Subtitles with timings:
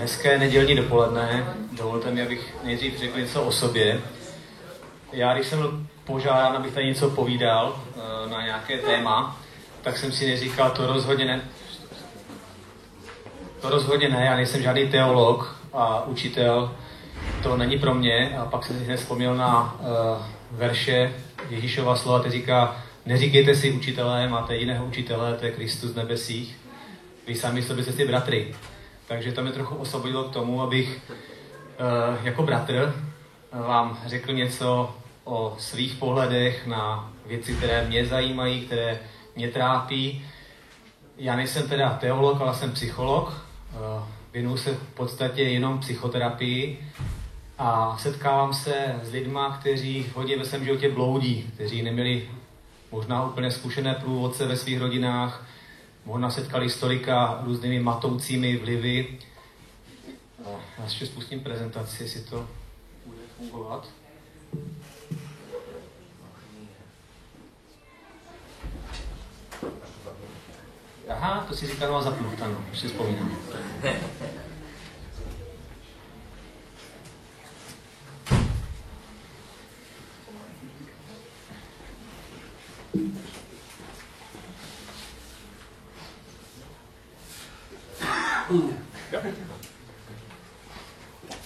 [0.00, 1.44] Hezké nedělní dopoledne.
[1.72, 4.00] Dovolte mi, abych nejdřív řekl něco o sobě.
[5.12, 9.40] Já, když jsem byl požádán, abych tady něco povídal eh, na nějaké téma,
[9.82, 11.40] tak jsem si neříkal, to rozhodně ne.
[13.60, 16.76] To rozhodně ne, já nejsem žádný teolog a učitel,
[17.42, 18.38] to není pro mě.
[18.38, 19.88] A pak jsem si vzpomněl na uh,
[20.50, 21.12] verše
[21.50, 22.76] Ježíšova slova, který říká,
[23.06, 26.56] neříkejte si učitelé, máte jiného učitele, to je Kristus v nebesích.
[27.26, 28.54] Vy sami sobě jste si bratry.
[29.08, 32.94] Takže to mě trochu osvobodilo k tomu, abych uh, jako bratr
[33.52, 34.94] vám řekl něco
[35.24, 39.00] o svých pohledech na věci, které mě zajímají, které
[39.36, 40.24] mě trápí.
[41.16, 43.46] Já nejsem teda teolog, ale jsem psycholog.
[43.72, 46.90] Eh, věnuju se v podstatě jenom psychoterapii
[47.58, 52.28] a setkávám se s lidma, kteří hodně ve svém životě bloudí, kteří neměli
[52.92, 55.46] možná úplně zkušené průvodce ve svých rodinách,
[56.04, 59.18] možná setkali stolika různými matoucími vlivy.
[60.46, 62.48] Eh, já ještě spustím prezentaci, jestli to
[63.06, 63.88] bude fungovat.
[71.08, 73.36] Aha, to si říká nová zapnout, ano, už si vzpomínám.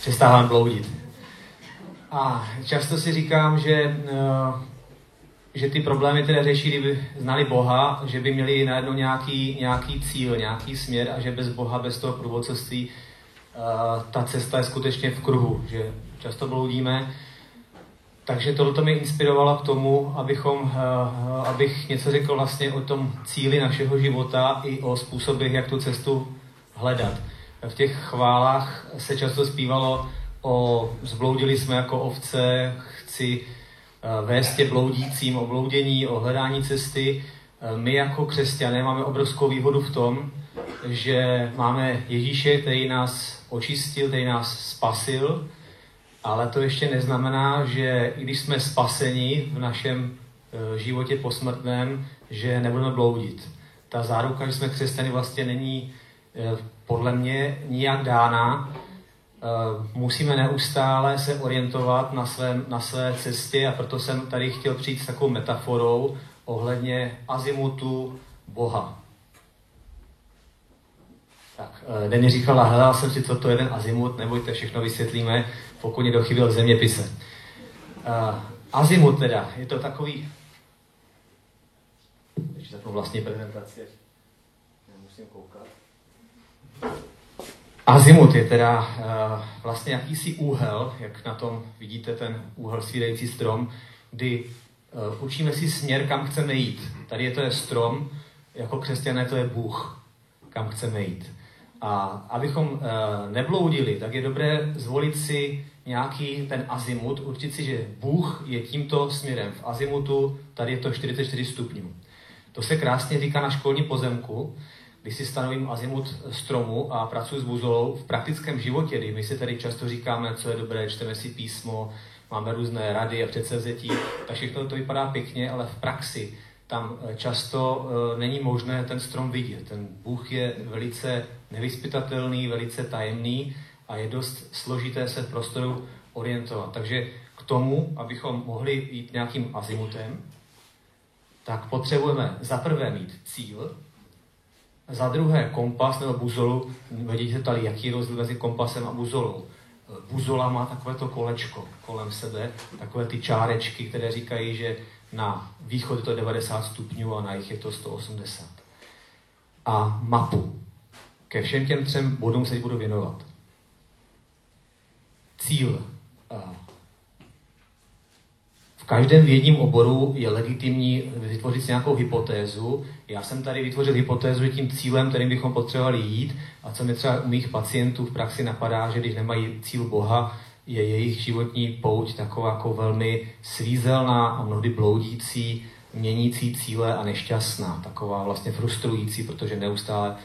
[0.01, 0.89] Přestávám bloudit.
[2.11, 4.63] A často si říkám, že uh,
[5.55, 10.37] že ty problémy, které řeší, kdyby znali Boha, že by měli najednou nějaký, nějaký cíl,
[10.37, 15.21] nějaký směr a že bez Boha, bez toho průvodcovství uh, ta cesta je skutečně v
[15.21, 17.15] kruhu, že často bloudíme.
[18.25, 23.61] Takže tohle mě inspirovalo k tomu, abychom, uh, abych něco řekl vlastně o tom cíli
[23.61, 26.29] našeho života i o způsobech, jak tu cestu
[26.79, 27.15] hledat.
[27.69, 30.09] V těch chválách se často zpívalo
[30.43, 33.47] o zbloudili jsme jako ovce, chci
[34.03, 37.25] Eh, vést tě bloudícím o bloudění, o hledání cesty.
[37.61, 40.31] Eh, my jako křesťané máme obrovskou výhodu v tom,
[40.85, 45.49] že máme Ježíše, který nás očistil, který nás spasil,
[46.25, 50.15] ale to ještě neznamená, že i když jsme spaseni v našem
[50.53, 53.49] eh, životě posmrtném, že nebudeme bloudit.
[53.89, 55.93] Ta záruka, že jsme křesťany, vlastně není
[56.87, 58.73] podle mě nijak dána,
[59.43, 64.75] Eh, musíme neustále se orientovat na, svém, na své cestě a proto jsem tady chtěl
[64.75, 69.03] přijít s takovou metaforou ohledně azimutu Boha.
[71.57, 75.47] Tak, eh, Denny říkala, hledal jsem si, co to je ten azimut, nebojte, všechno vysvětlíme,
[75.81, 77.13] pokud někdo chyběl v zeměpise.
[78.73, 80.29] Azimut teda, je to takový...
[82.57, 83.81] Ještě vlastní prezentaci.
[84.97, 85.67] Nemusím koukat.
[87.87, 93.69] Azimut je teda uh, vlastně jakýsi úhel, jak na tom vidíte ten úhel svírající strom,
[94.11, 96.93] kdy uh, učíme si směr, kam chceme jít.
[97.07, 98.11] Tady je to je strom,
[98.55, 100.05] jako křesťané to je Bůh,
[100.49, 101.33] kam chceme jít.
[101.81, 102.81] A abychom uh,
[103.33, 109.11] nebloudili, tak je dobré zvolit si nějaký ten azimut, určit si, že Bůh je tímto
[109.11, 109.53] směrem.
[109.53, 111.95] V azimutu tady je to 44 stupňů.
[112.53, 114.57] To se krásně říká na školním pozemku,
[115.09, 119.39] když si stanovím azimut stromu a pracuji s buzolou v praktickém životě, kdy my si
[119.39, 121.93] tady často říkáme, co je dobré, čteme si písmo,
[122.31, 123.91] máme různé rady a předsevzetí,
[124.27, 129.01] tak všechno to vypadá pěkně, ale v praxi tam eh, často uh, není možné ten
[129.01, 129.69] strom vidět.
[129.69, 133.57] Ten Bůh je velice nevyspytatelný, velice tajemný
[133.89, 136.73] a je dost složité se v prostoru orientovat.
[136.73, 137.09] Takže
[137.39, 140.23] k tomu, abychom mohli jít nějakým azimutem,
[141.45, 143.77] tak potřebujeme za prvé mít cíl,
[144.89, 146.71] za druhé kompas nebo buzolu.
[146.91, 149.47] Vidíte se ptali, jaký je rozdíl mezi kompasem a buzolou.
[150.11, 154.77] Buzola má takové to kolečko kolem sebe, takové ty čárečky, které říkají, že
[155.13, 158.47] na východ je to 90 stupňů a na jich je to 180.
[159.67, 160.61] A mapu.
[161.29, 163.25] Ke všem těm třem bodům se budu věnovat.
[165.39, 165.83] Cíl
[168.89, 172.85] každém vědním oboru je legitimní vytvořit si nějakou hypotézu.
[173.09, 176.95] Já jsem tady vytvořil hypotézu, že tím cílem, kterým bychom potřebovali jít, a co mi
[176.95, 180.37] třeba u mých pacientů v praxi napadá, že když nemají cíl Boha,
[180.67, 185.65] je jejich životní pouť taková jako velmi svízelná a mnohdy bloudící,
[185.95, 190.17] měnící cíle a nešťastná, taková vlastně frustrující, protože neustále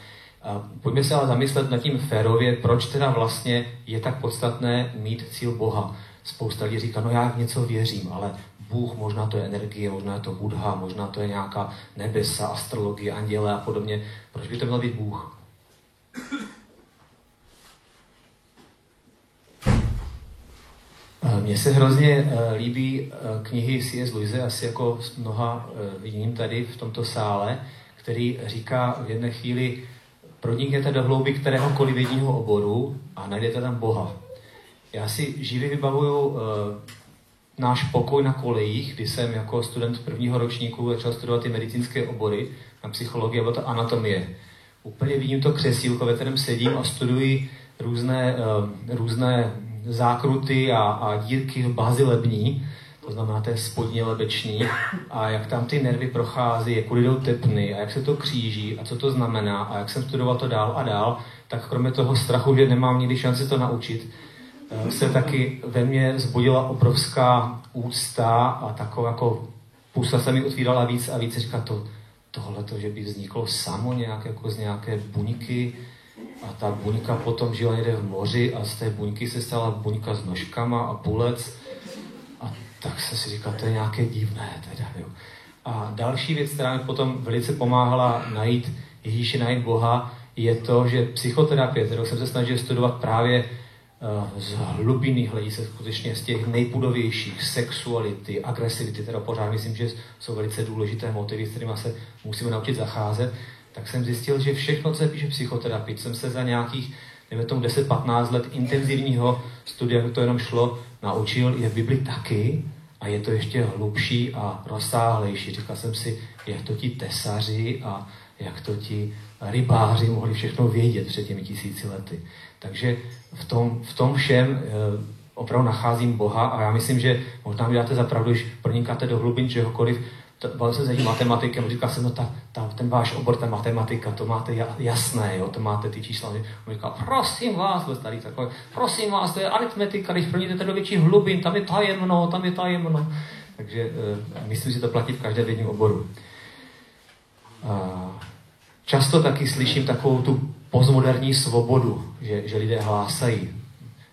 [0.80, 5.52] Pojďme se ale zamyslet nad tím férově, proč teda vlastně je tak podstatné mít cíl
[5.52, 5.96] Boha.
[6.24, 8.30] Spousta lidí říká, no já v něco věřím, ale
[8.74, 13.12] Bůh, možná to je energie, možná je to Buddha, možná to je nějaká nebesa, astrologie,
[13.12, 14.02] anděle a podobně.
[14.32, 15.38] Proč by to měl být Bůh?
[21.22, 24.12] Eh, mně se hrozně eh, líbí eh, knihy C.S.
[24.12, 25.70] Luise, asi jako s mnoha
[26.02, 27.60] jiným tady v tomto sále,
[27.96, 29.82] který říká v jedné chvíli,
[30.40, 34.16] pronikněte do hlouby kteréhokoliv jedního oboru a najdete tam Boha.
[34.92, 36.36] Já si živě vybavuju
[37.58, 42.48] náš pokoj na kolejích, kdy jsem jako student prvního ročníku začal studovat ty medicínské obory
[42.84, 44.28] na psychologii, nebo to anatomie.
[44.82, 49.52] Úplně vidím to křesílko, ve kterém sedím a studuji různé, uh, různé
[49.86, 52.66] zákruty a, a dírky v bázi lební
[53.06, 54.62] to znamená té spodně lebeční,
[55.10, 58.84] a jak tam ty nervy prochází, jak jdou tepny a jak se to kříží a
[58.84, 61.18] co to znamená a jak jsem studoval to dál a dál,
[61.48, 64.33] tak kromě toho strachu, že nemám nikdy šanci to naučit, eh,
[64.90, 69.48] se taky ve mně zbudila obrovská úcta a taková jako
[69.92, 71.84] pusa se mi otvírala víc a víc říká to,
[72.30, 75.72] tohle to, že by vzniklo samo nějak jako z nějaké buňky
[76.42, 80.14] a ta buňka potom žila někde v moři a z té buňky se stala buňka
[80.14, 81.64] s nožkama a půlec
[82.84, 84.50] tak se si říkal, to je nějaké divné.
[84.70, 85.06] Teda, jo.
[85.64, 88.72] A další věc, která mi potom velice pomáhala najít
[89.04, 93.44] Ježíše, najít Boha, je to, že psychoterapie, kterou jsem se snažil studovat právě
[94.38, 100.62] z hlubiny se skutečně z těch nejpudovějších, sexuality, agresivity, teda pořád myslím, že jsou velice
[100.62, 103.34] důležité motivy, s kterými se musíme naučit zacházet,
[103.72, 106.94] tak jsem zjistil, že všechno, co se píše psychoterapii, jsem se za nějakých,
[107.30, 112.64] nevím, tomu 10-15 let intenzivního studia, to jenom šlo, naučil, je v Bibli taky
[113.00, 115.54] a je to ještě hlubší a rozsáhlejší.
[115.54, 118.08] Říkal jsem si, jak to ti tesaři a
[118.40, 122.20] jak to ti rybáři mohli všechno vědět před těmi tisíci lety.
[122.64, 122.96] Takže
[123.34, 124.60] v tom, v tom všem e,
[125.34, 129.18] opravdu nacházím Boha a já myslím, že možná mi dáte za pravdu, když pronikáte do
[129.18, 130.00] hlubin čehokoliv,
[130.56, 134.10] bavil jsem se tím matematikem, říkal jsem, no ta, ta, ten váš obor, ta matematika,
[134.10, 136.28] to máte jasné, jo, to máte ty čísla.
[136.66, 140.74] On říkal, prosím vás, byl starý takový, prosím vás, to je aritmetika, když proniknete do
[140.74, 143.06] větších hlubin, tam je tajemno, tam je tajemno.
[143.56, 146.06] Takže uh, myslím, že to platí v každém jedním oboru.
[147.62, 148.10] Uh,
[148.84, 153.48] často taky slyším takovou tu postmoderní svobodu, že, že lidé hlásají,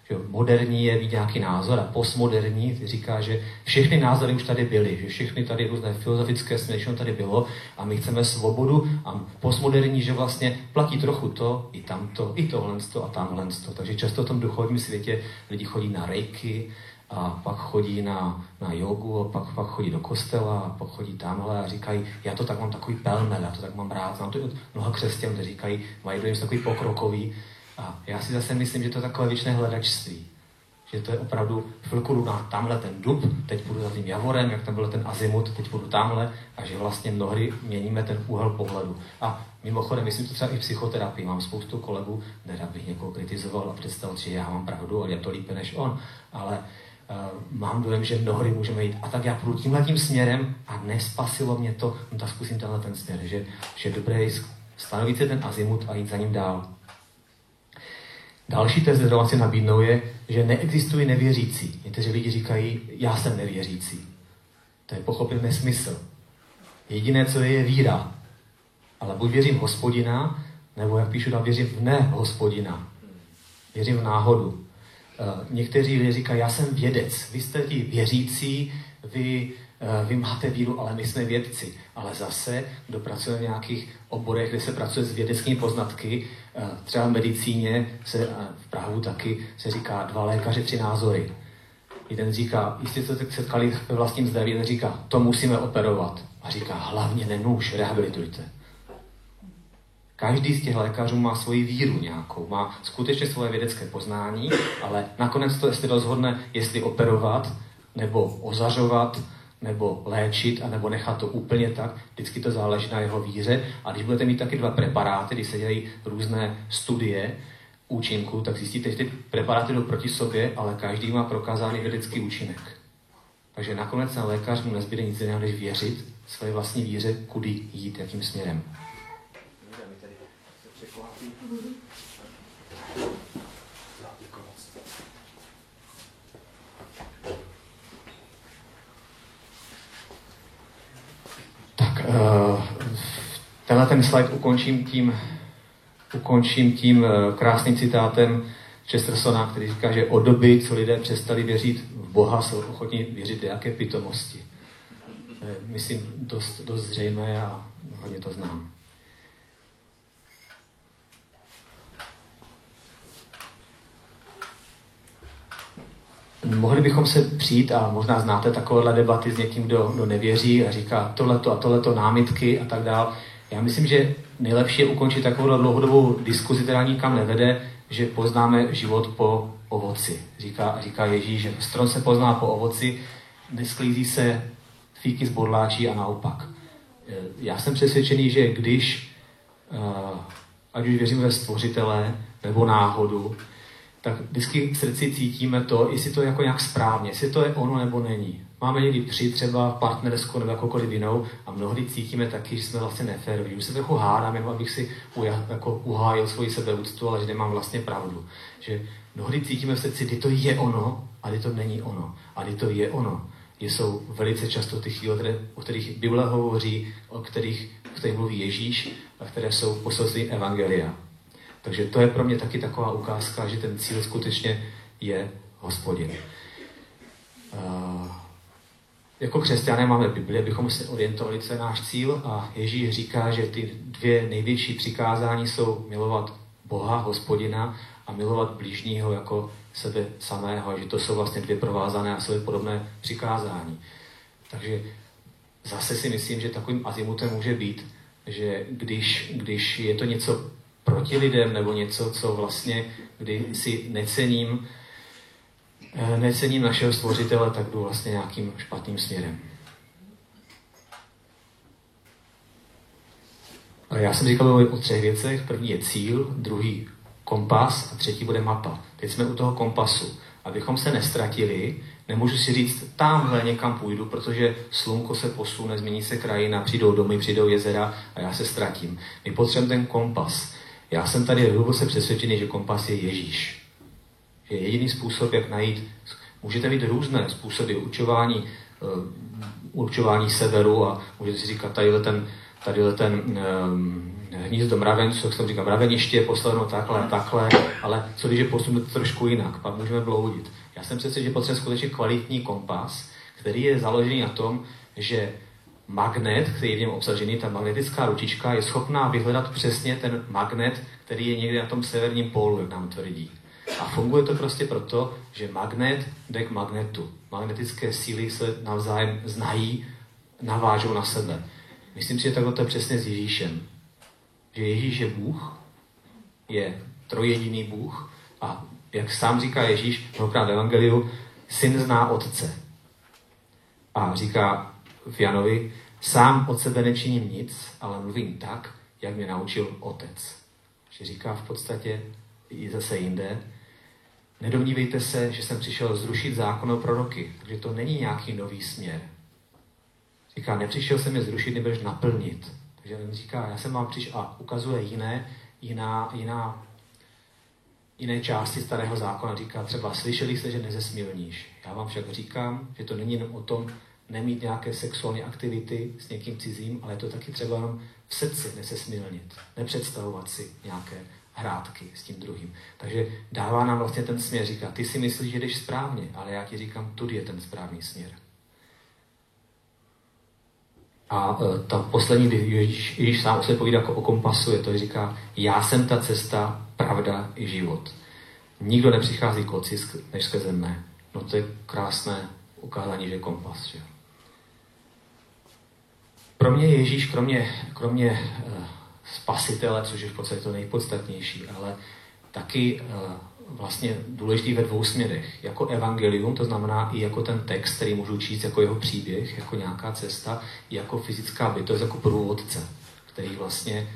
[0.09, 4.97] že moderní je mít nějaký názor a postmoderní říká, že všechny názory už tady byly,
[5.01, 7.45] že všechny tady různé filozofické směry tady bylo
[7.77, 12.77] a my chceme svobodu a postmoderní, že vlastně platí trochu to, i tamto, i tohle
[13.03, 13.47] a tamhle.
[13.73, 16.69] Takže často v tom duchovním světě lidi chodí na rejky,
[17.11, 21.13] a pak chodí na, na jogu, a pak, pak chodí do kostela, a pak chodí
[21.13, 24.17] tamhle a říkají, já to tak mám takový pelmel, já to tak mám rád.
[24.17, 27.33] Znám to od mnoha křesťanů, kteří říkají, mají dojem takový pokrokový,
[27.77, 30.25] a já si zase myslím, že to je takové věčné hledačství.
[30.93, 34.63] Že to je opravdu, chvilku na tamhle ten dub, teď půjdu za tím javorem, jak
[34.63, 38.97] tam byl ten azimut, teď půjdu tamhle a že vlastně mnohdy měníme ten úhel pohledu.
[39.21, 41.25] A mimochodem, myslím to třeba i psychoterapii.
[41.25, 45.17] Mám spoustu kolegů, nerad bych někoho kritizoval a představil, že já mám pravdu, ale je
[45.17, 45.99] to lípe než on.
[46.33, 46.59] Ale
[47.51, 48.97] mám dojem, že mnohdy můžeme jít.
[49.01, 52.79] A tak já půjdu tímhle tím směrem a nespasilo mě to, no tak zkusím tenhle
[52.79, 53.19] ten směr.
[53.23, 54.31] Že, že dobré je
[54.77, 56.67] stanovit si ten azimut a jít za ním dál.
[58.49, 61.81] Další test, kterou si nabídnou, je, že neexistují nevěřící.
[61.85, 64.07] Někteří lidi říkají, já jsem nevěřící.
[64.85, 66.01] To je pochopit nesmysl.
[66.89, 68.11] Jediné, co je, je víra.
[68.99, 70.43] Ale buď věřím hospodina,
[70.77, 72.87] nebo jak píšu tam, věřím v ne hospodina.
[73.75, 74.65] Věřím v náhodu.
[75.21, 77.31] Eh, někteří lidé říkají, já jsem vědec.
[77.31, 78.73] Vy jste ti věřící,
[79.13, 81.73] vy Eh, vy máte víru, ale my jsme vědci.
[81.95, 87.07] Ale zase, kdo pracuje v nějakých oborech, kde se pracuje s vědeckými poznatky, eh, třeba
[87.07, 91.31] v medicíně, se, v Prahu taky se říká dva lékaři, tři názory.
[92.09, 96.25] Jeden říká, jistě jste se setkali ve vlastním zdraví, jeden říká, to musíme operovat.
[96.41, 98.41] A říká, hlavně nenůž, rehabilitujte.
[100.21, 104.49] Každý z těch lékařů má svoji víru nějakou, má skutečně svoje vědecké poznání,
[104.81, 107.53] ale nakonec to jestli rozhodne, jestli operovat,
[107.95, 109.21] nebo ozařovat,
[109.61, 111.95] nebo léčit, anebo nechat to úplně tak.
[112.13, 113.63] Vždycky to záleží na jeho víře.
[113.85, 117.35] A když budete mít taky dva preparáty, když se dělají různé studie
[117.87, 122.61] účinku, tak zjistíte, že ty preparáty jdou proti sobě, ale každý má prokázaný vědecký účinek.
[123.55, 127.99] Takže nakonec ten lékař mu nezbyde nic jiného, než věřit své vlastní víře, kudy jít,
[127.99, 128.63] jakým směrem.
[143.67, 145.13] Tenhle ten slide ukončím tím,
[146.13, 148.43] ukončím tím eh, krásným citátem
[148.87, 153.39] Chestersona, který říká, že od doby, co lidé přestali věřit v Boha, jsou ochotní věřit
[153.39, 154.39] v jaké pitomosti.
[155.65, 157.65] Myslím, dost, dost zřejmé a
[158.01, 158.80] hodně to znám.
[166.55, 170.71] Mohli bychom se přijít a možná znáte takovéhle debaty s někým, kdo, kdo nevěří a
[170.71, 173.13] říká tohleto a tohleto námitky a tak dál.
[173.51, 179.07] Já myslím, že nejlepší je ukončit takovou dlouhodobou diskuzi, která nikam nevede, že poznáme život
[179.07, 180.21] po ovoci.
[180.39, 182.99] Říká, říká Ježíš, že strom se pozná po ovoci,
[183.51, 184.51] nesklízí se
[185.01, 186.47] fíky z bodláčí a naopak.
[187.07, 189.11] E, já jsem přesvědčený, že když,
[189.71, 189.77] e,
[190.73, 193.35] ať už věřím ve stvořitele nebo náhodu,
[194.01, 197.53] tak vždycky v srdci cítíme to, jestli to je jako nějak správně, jestli to je
[197.53, 198.41] ono nebo není.
[198.61, 203.05] Máme někdy tři třeba partnerskou nebo jakoukoliv jinou a mnohdy cítíme taky, že jsme vlastně
[203.05, 203.55] neféroví.
[203.55, 207.51] Už se trochu hádám, jenom abych si uja, jako uhájil svoji sebeúctu, ale že nemám
[207.51, 208.25] vlastně pravdu.
[208.59, 208.81] Že
[209.15, 212.15] mnohdy cítíme v srdci, kdy to je ono a kdy to není ono.
[212.35, 213.27] A kdy to je ono.
[213.59, 218.91] Jsou velice často ty chvíle, o kterých Bible hovoří, o kterých, o kterých mluví Ježíš
[219.19, 220.93] a které jsou poselství Evangelia.
[221.61, 224.63] Takže to je pro mě taky taková ukázka, že ten cíl skutečně
[225.01, 226.11] je hospodin.
[227.53, 228.07] Uh,
[229.19, 233.43] jako křesťané máme Bibli, abychom se orientovali, co je náš cíl a Ježíš říká, že
[233.43, 236.33] ty dvě největší přikázání jsou milovat
[236.65, 237.77] Boha, hospodina
[238.07, 242.89] a milovat blížního jako sebe samého, že to jsou vlastně dvě provázané a sebe podobné
[243.01, 243.79] přikázání.
[244.51, 244.81] Takže
[245.63, 247.85] zase si myslím, že takovým azimutem může být,
[248.27, 250.51] že když, když je to něco
[250.83, 252.85] proti lidem nebo něco, co vlastně,
[253.17, 254.67] kdy si necením,
[255.95, 259.39] eh, necením našeho stvořitele, tak jdu vlastně nějakým špatným směrem.
[263.95, 265.41] Já jsem říkal o třech věcech.
[265.47, 266.87] První je cíl, druhý
[267.23, 268.79] kompas a třetí bude mapa.
[268.95, 270.19] Teď jsme u toho kompasu.
[270.45, 271.75] Abychom se nestratili,
[272.07, 277.19] nemůžu si říct, tamhle někam půjdu, protože slunko se posune, změní se krajina, přijdou domy,
[277.19, 278.99] přijdou jezera a já se ztratím.
[279.25, 280.53] My potřebujeme ten kompas.
[280.91, 283.61] Já jsem tady hluboce přesvědčený, že kompas je Ježíš.
[284.49, 285.83] Že je jediný způsob, jak najít.
[286.43, 288.43] Můžete mít různé způsoby určování,
[288.79, 289.03] uh,
[289.71, 292.27] určování severu a můžete si říkat, tady ten,
[292.65, 293.39] tady ten
[293.73, 297.49] um, hnízdo mravenců, jak jsem říkal, mraveniště je postaveno takhle, takhle,
[297.81, 300.51] ale co když je posunuto trošku jinak, pak můžeme bloudit.
[300.75, 304.63] Já jsem přesvědčen, že potřebujeme skutečně kvalitní kompas, který je založený na tom,
[304.97, 305.31] že
[305.91, 310.83] magnet, který je v něm obsažený, ta magnetická ručička, je schopná vyhledat přesně ten magnet,
[311.05, 313.31] který je někde na tom severním pólu, jak nám tvrdí.
[313.79, 317.11] A funguje to prostě proto, že magnet jde k magnetu.
[317.31, 319.85] Magnetické síly se navzájem znají,
[320.41, 321.43] navážou na sebe.
[321.95, 323.61] Myslím si, že takhle to je přesně s Ježíšem.
[324.53, 325.57] Že Ježíš je Bůh,
[326.49, 331.09] je trojediný Bůh a jak sám říká Ježíš mnohokrát v Evangeliu,
[331.49, 332.55] syn zná otce.
[333.95, 334.75] A říká
[335.11, 340.35] v Janovi, Sám od sebe nečiním nic, ale mluvím tak, jak mě naučil otec.
[340.89, 342.01] Že říká v podstatě
[342.49, 343.39] i zase jinde,
[344.41, 349.01] nedomnívejte se, že jsem přišel zrušit zákon o proroky, takže to není nějaký nový směr.
[350.37, 352.51] Říká, nepřišel jsem je zrušit, nebudeš naplnit.
[352.75, 355.31] Takže on říká, já jsem vám přišel a ukazuje jiné,
[355.61, 356.67] jiná, jiná,
[357.97, 359.35] jiné části starého zákona.
[359.35, 361.45] Říká třeba, slyšeli jste, že nezesmilníš.
[361.65, 363.67] Já vám však říkám, že to není jenom o tom,
[364.11, 368.51] nemít nějaké sexuální aktivity s někým cizím, ale je to taky třeba jenom v srdci
[368.55, 370.95] nesesmilnit, nepředstavovat si nějaké
[371.33, 372.53] hrátky s tím druhým.
[372.77, 376.43] Takže dává nám vlastně ten směr, říká, ty si myslíš, že jdeš správně, ale já
[376.43, 378.11] ti říkám, tudy je ten správný směr.
[381.09, 385.17] A e, ta poslední, když, když sám se povídá jako o kompasu, je to, říká,
[385.37, 387.93] já jsem ta cesta, pravda i život.
[388.61, 389.79] Nikdo nepřichází k oci,
[390.13, 390.83] než skrze mne.
[391.15, 392.29] No to je krásné
[392.61, 393.65] ukázání, že je kompas.
[393.65, 393.79] Že?
[396.41, 398.63] Pro mě Ježíš, kromě, kromě uh,
[399.13, 401.75] spasitele, což je v podstatě to nejpodstatnější, ale
[402.31, 403.11] taky uh,
[403.47, 405.43] vlastně důležitý ve dvou směrech.
[405.43, 409.55] Jako evangelium, to znamená i jako ten text, který můžu číst jako jeho příběh, jako
[409.55, 412.67] nějaká cesta, jako fyzická bytost, jako průvodce,
[413.13, 413.87] který vlastně,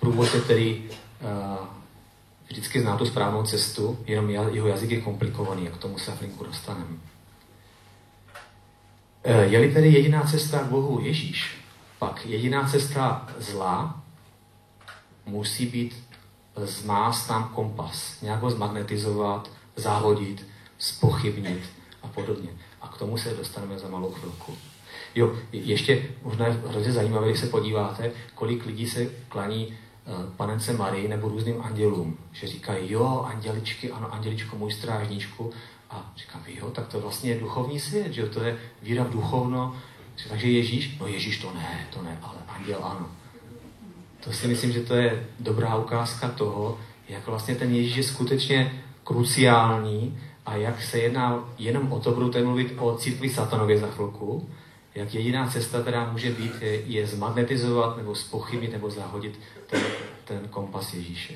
[0.00, 1.66] průvodce, který uh,
[2.48, 6.20] vždycky zná tu správnou cestu, jenom jeho jazyk je komplikovaný, jak k tomu se v
[6.20, 6.96] linku dostaneme.
[9.42, 11.59] Je-li tedy jediná cesta k Bohu Ježíš,
[12.00, 14.02] pak jediná cesta zla
[15.26, 16.04] musí být
[16.56, 18.22] z nás tam kompas.
[18.22, 20.46] Nějak ho zmagnetizovat, zahodit,
[20.78, 21.62] spochybnit
[22.02, 22.50] a podobně.
[22.80, 24.56] A k tomu se dostaneme za malou chvilku.
[25.14, 30.72] Jo, ještě možná je hrozně zajímavé, když se podíváte, kolik lidí se klaní uh, panence
[30.72, 32.18] Marii nebo různým andělům.
[32.32, 35.52] Že říkají, jo, anděličky, ano, anděličko, můj strážníčku.
[35.90, 39.10] A říkám, jo, tak to vlastně je duchovní svět, že jo, to je víra v
[39.10, 39.76] duchovno,
[40.28, 43.08] takže Ježíš, no Ježíš to ne, to ne, ale anděl ano.
[44.24, 48.82] To si myslím, že to je dobrá ukázka toho, jak vlastně ten Ježíš je skutečně
[49.04, 53.86] kruciální a jak se jedná jenom o to, budu tady mluvit o církvi satanově za
[53.86, 54.48] chvilku,
[54.94, 59.80] jak jediná cesta, která může být, je, je zmagnetizovat nebo spochybnit nebo zahodit ten,
[60.24, 61.34] ten kompas Ježíše.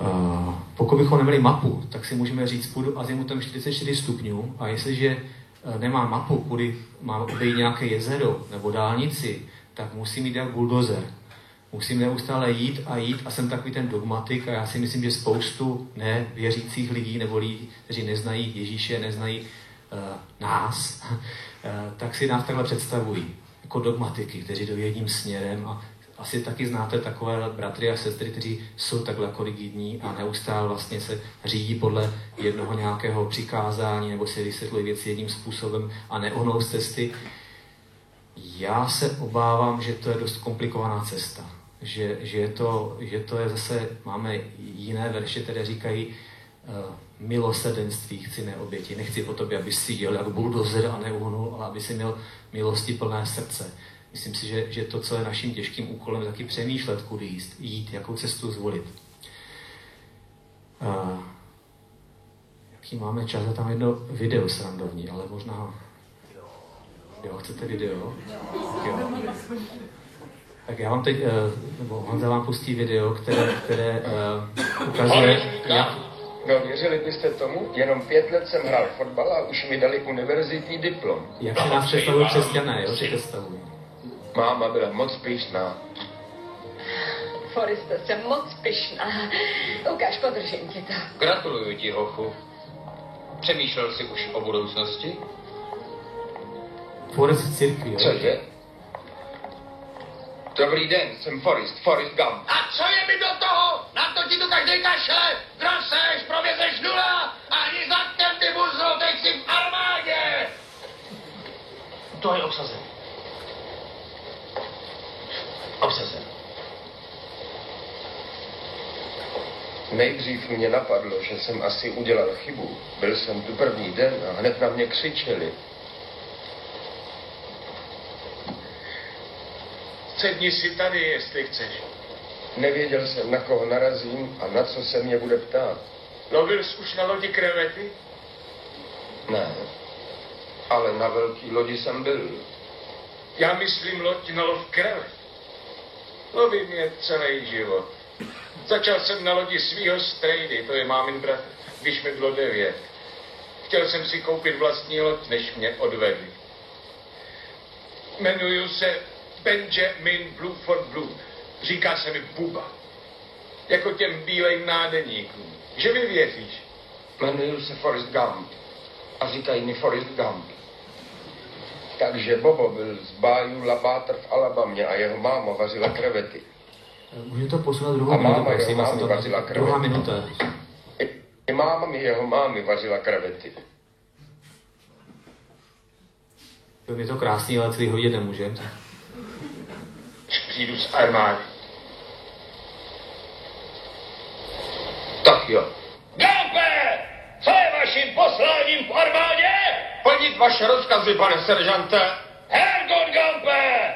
[0.00, 0.54] Uh,
[0.92, 5.16] pokud bychom neměli mapu, tak si můžeme říct, půjdu azimutem 44 stupňů a jestliže
[5.64, 9.42] uh, nemám mapu, kudy mám obejít nějaké jezero nebo dálnici,
[9.74, 11.04] tak musím jít jak buldozer.
[11.72, 15.10] Musím neustále jít a jít a jsem takový ten dogmatik a já si myslím, že
[15.10, 19.98] spoustu nevěřících lidí nebo lidí, kteří neznají Ježíše, neznají uh,
[20.40, 21.16] nás, uh,
[21.96, 23.26] tak si nás takhle představují
[23.62, 25.82] jako dogmatiky, kteří jdou jedním směrem a
[26.22, 31.00] asi taky znáte takové bratry a sestry, kteří jsou takhle jako rigidní a neustále vlastně
[31.00, 36.70] se řídí podle jednoho nějakého přikázání nebo si vysvětlují věci jedním způsobem a neohnou z
[36.70, 37.12] cesty.
[38.36, 41.50] Já se obávám, že to je dost komplikovaná cesta.
[41.82, 46.74] Že, že, je to, že to je zase, máme jiné verše, které říkají, uh,
[47.20, 48.96] milosedenství chci neoběti.
[48.96, 52.18] Nechci po tobě, abys si dělal jako buldozer a neuhnul, ale aby si měl
[52.52, 53.70] milosti plné srdce.
[54.12, 57.60] Myslím si, že, že to, co je naším těžkým úkolem, je taky přemýšlet, kudy jíst,
[57.60, 58.84] jít, jakou cestu zvolit.
[60.80, 61.22] Uh,
[62.72, 65.74] jaký máme čas, je tam jedno video srandovní, ale možná...
[67.24, 67.92] Jo, chcete video?
[67.92, 69.10] Jo.
[70.66, 71.28] Tak já vám teď, uh,
[71.78, 74.02] nebo Honza vám pustí video, které, které
[74.80, 75.98] uh, ukazuje, jak...
[76.48, 77.70] No, věřili byste tomu?
[77.74, 81.26] Jenom pět let jsem hrál fotbal a už mi dali univerzitní diplom.
[81.40, 83.60] Jak se nás představují křesťané, jo, si představují.
[84.36, 85.76] Máma byla moc pyšná.
[87.52, 89.30] Foriste, jsem moc pyšná.
[89.90, 90.92] Ukáž, podržím ti to.
[91.18, 92.34] Gratuluju ti, hochu.
[93.40, 95.16] Přemýšlel jsi už o budoucnosti?
[97.58, 97.98] Církvi, jo.
[97.98, 98.40] Cože?
[100.56, 102.44] Dobrý den, jsem Forrest, Forrest Gump.
[102.48, 103.80] A co je mi do toho?
[103.94, 105.36] Na to ti tu každý kašle.
[105.58, 107.36] Droseš, provězeš nula.
[107.50, 110.48] Ani zadkem ty buzlo, teď jsi v armádě.
[112.20, 112.81] To je obsazen.
[115.82, 116.22] Obsazen.
[119.92, 122.78] Nejdřív mě napadlo, že jsem asi udělal chybu.
[123.00, 125.52] Byl jsem tu první den a hned na mě křičeli.
[130.16, 131.82] Sedni si tady, jestli chceš.
[132.56, 135.78] Nevěděl jsem, na koho narazím a na co se mě bude ptát.
[136.30, 137.92] Lovil jsi už na lodi krevety?
[139.28, 139.54] Ne,
[140.70, 142.30] ale na velký lodi jsem byl.
[143.38, 145.21] Já myslím loď na lov krevet.
[146.32, 147.88] Lovím je celý život.
[148.66, 151.44] Začal jsem na lodi svýho strejdy, to je mámin bratr,
[151.80, 152.76] když mi bylo devět.
[153.64, 156.26] Chtěl jsem si koupit vlastní loď, než mě odvedli.
[158.18, 158.98] Jmenuju se
[159.42, 161.14] Benjamin Bluford Blue.
[161.62, 162.72] Říká se mi Buba.
[163.68, 165.56] Jako těm bílejm nádeníkům.
[165.76, 166.62] Že mi věříš?
[167.20, 168.52] Jmenuju se Forrest Gump
[169.20, 170.61] a říkají mi Forrest Gump.
[172.10, 176.40] Takže Bobo byl z Bayou Labátr v Alabamě a jeho máma vařila krevety.
[177.26, 179.88] Můžu to posunout druhou A minutu, máma prosím, jeho jsem to, vařila druhá krevety.
[179.88, 180.28] minuta.
[180.98, 181.08] I,
[181.46, 183.52] I máma mi jeho mámy vařila krevety.
[186.96, 188.54] Je to krásný, ale celý hodit nemůžem.
[190.48, 191.38] Přijdu z armády.
[195.24, 195.81] Tak jo.
[197.92, 199.48] Vaším posláním v armádě?
[200.02, 202.00] Plnit vaše rozkazy, pane seržante.
[202.48, 203.94] Hergot Gampe!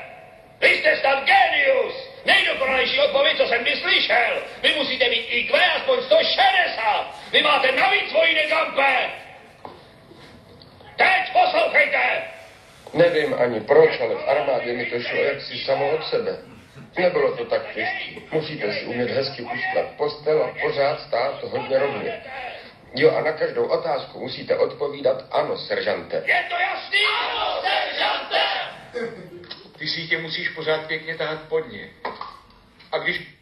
[0.61, 1.95] Vy jste snad genius!
[2.25, 4.43] Nejdokonalejší odpověď, co jsem kdy slyšel!
[4.63, 7.15] Vy musíte mít IQ aspoň 160!
[7.33, 9.11] Vy máte navíc vojny, Gampe!
[10.97, 12.23] Teď poslouchejte!
[12.95, 16.37] Nevím ani proč, ale v armádě mi to šlo jaksi samo od sebe.
[16.99, 18.21] Nebylo to tak těžké.
[18.33, 22.23] Musíte si umět hezky ustlat postel a pořád stát hodně rovně.
[22.97, 26.17] Jo, a na každou otázku musíte odpovídat ano, seržante.
[26.17, 26.99] Je to jasný?
[27.23, 28.43] Ano, seržante!
[29.79, 31.91] Ty sítě musíš pořád pěkně tahat podně.
[32.93, 33.37] A když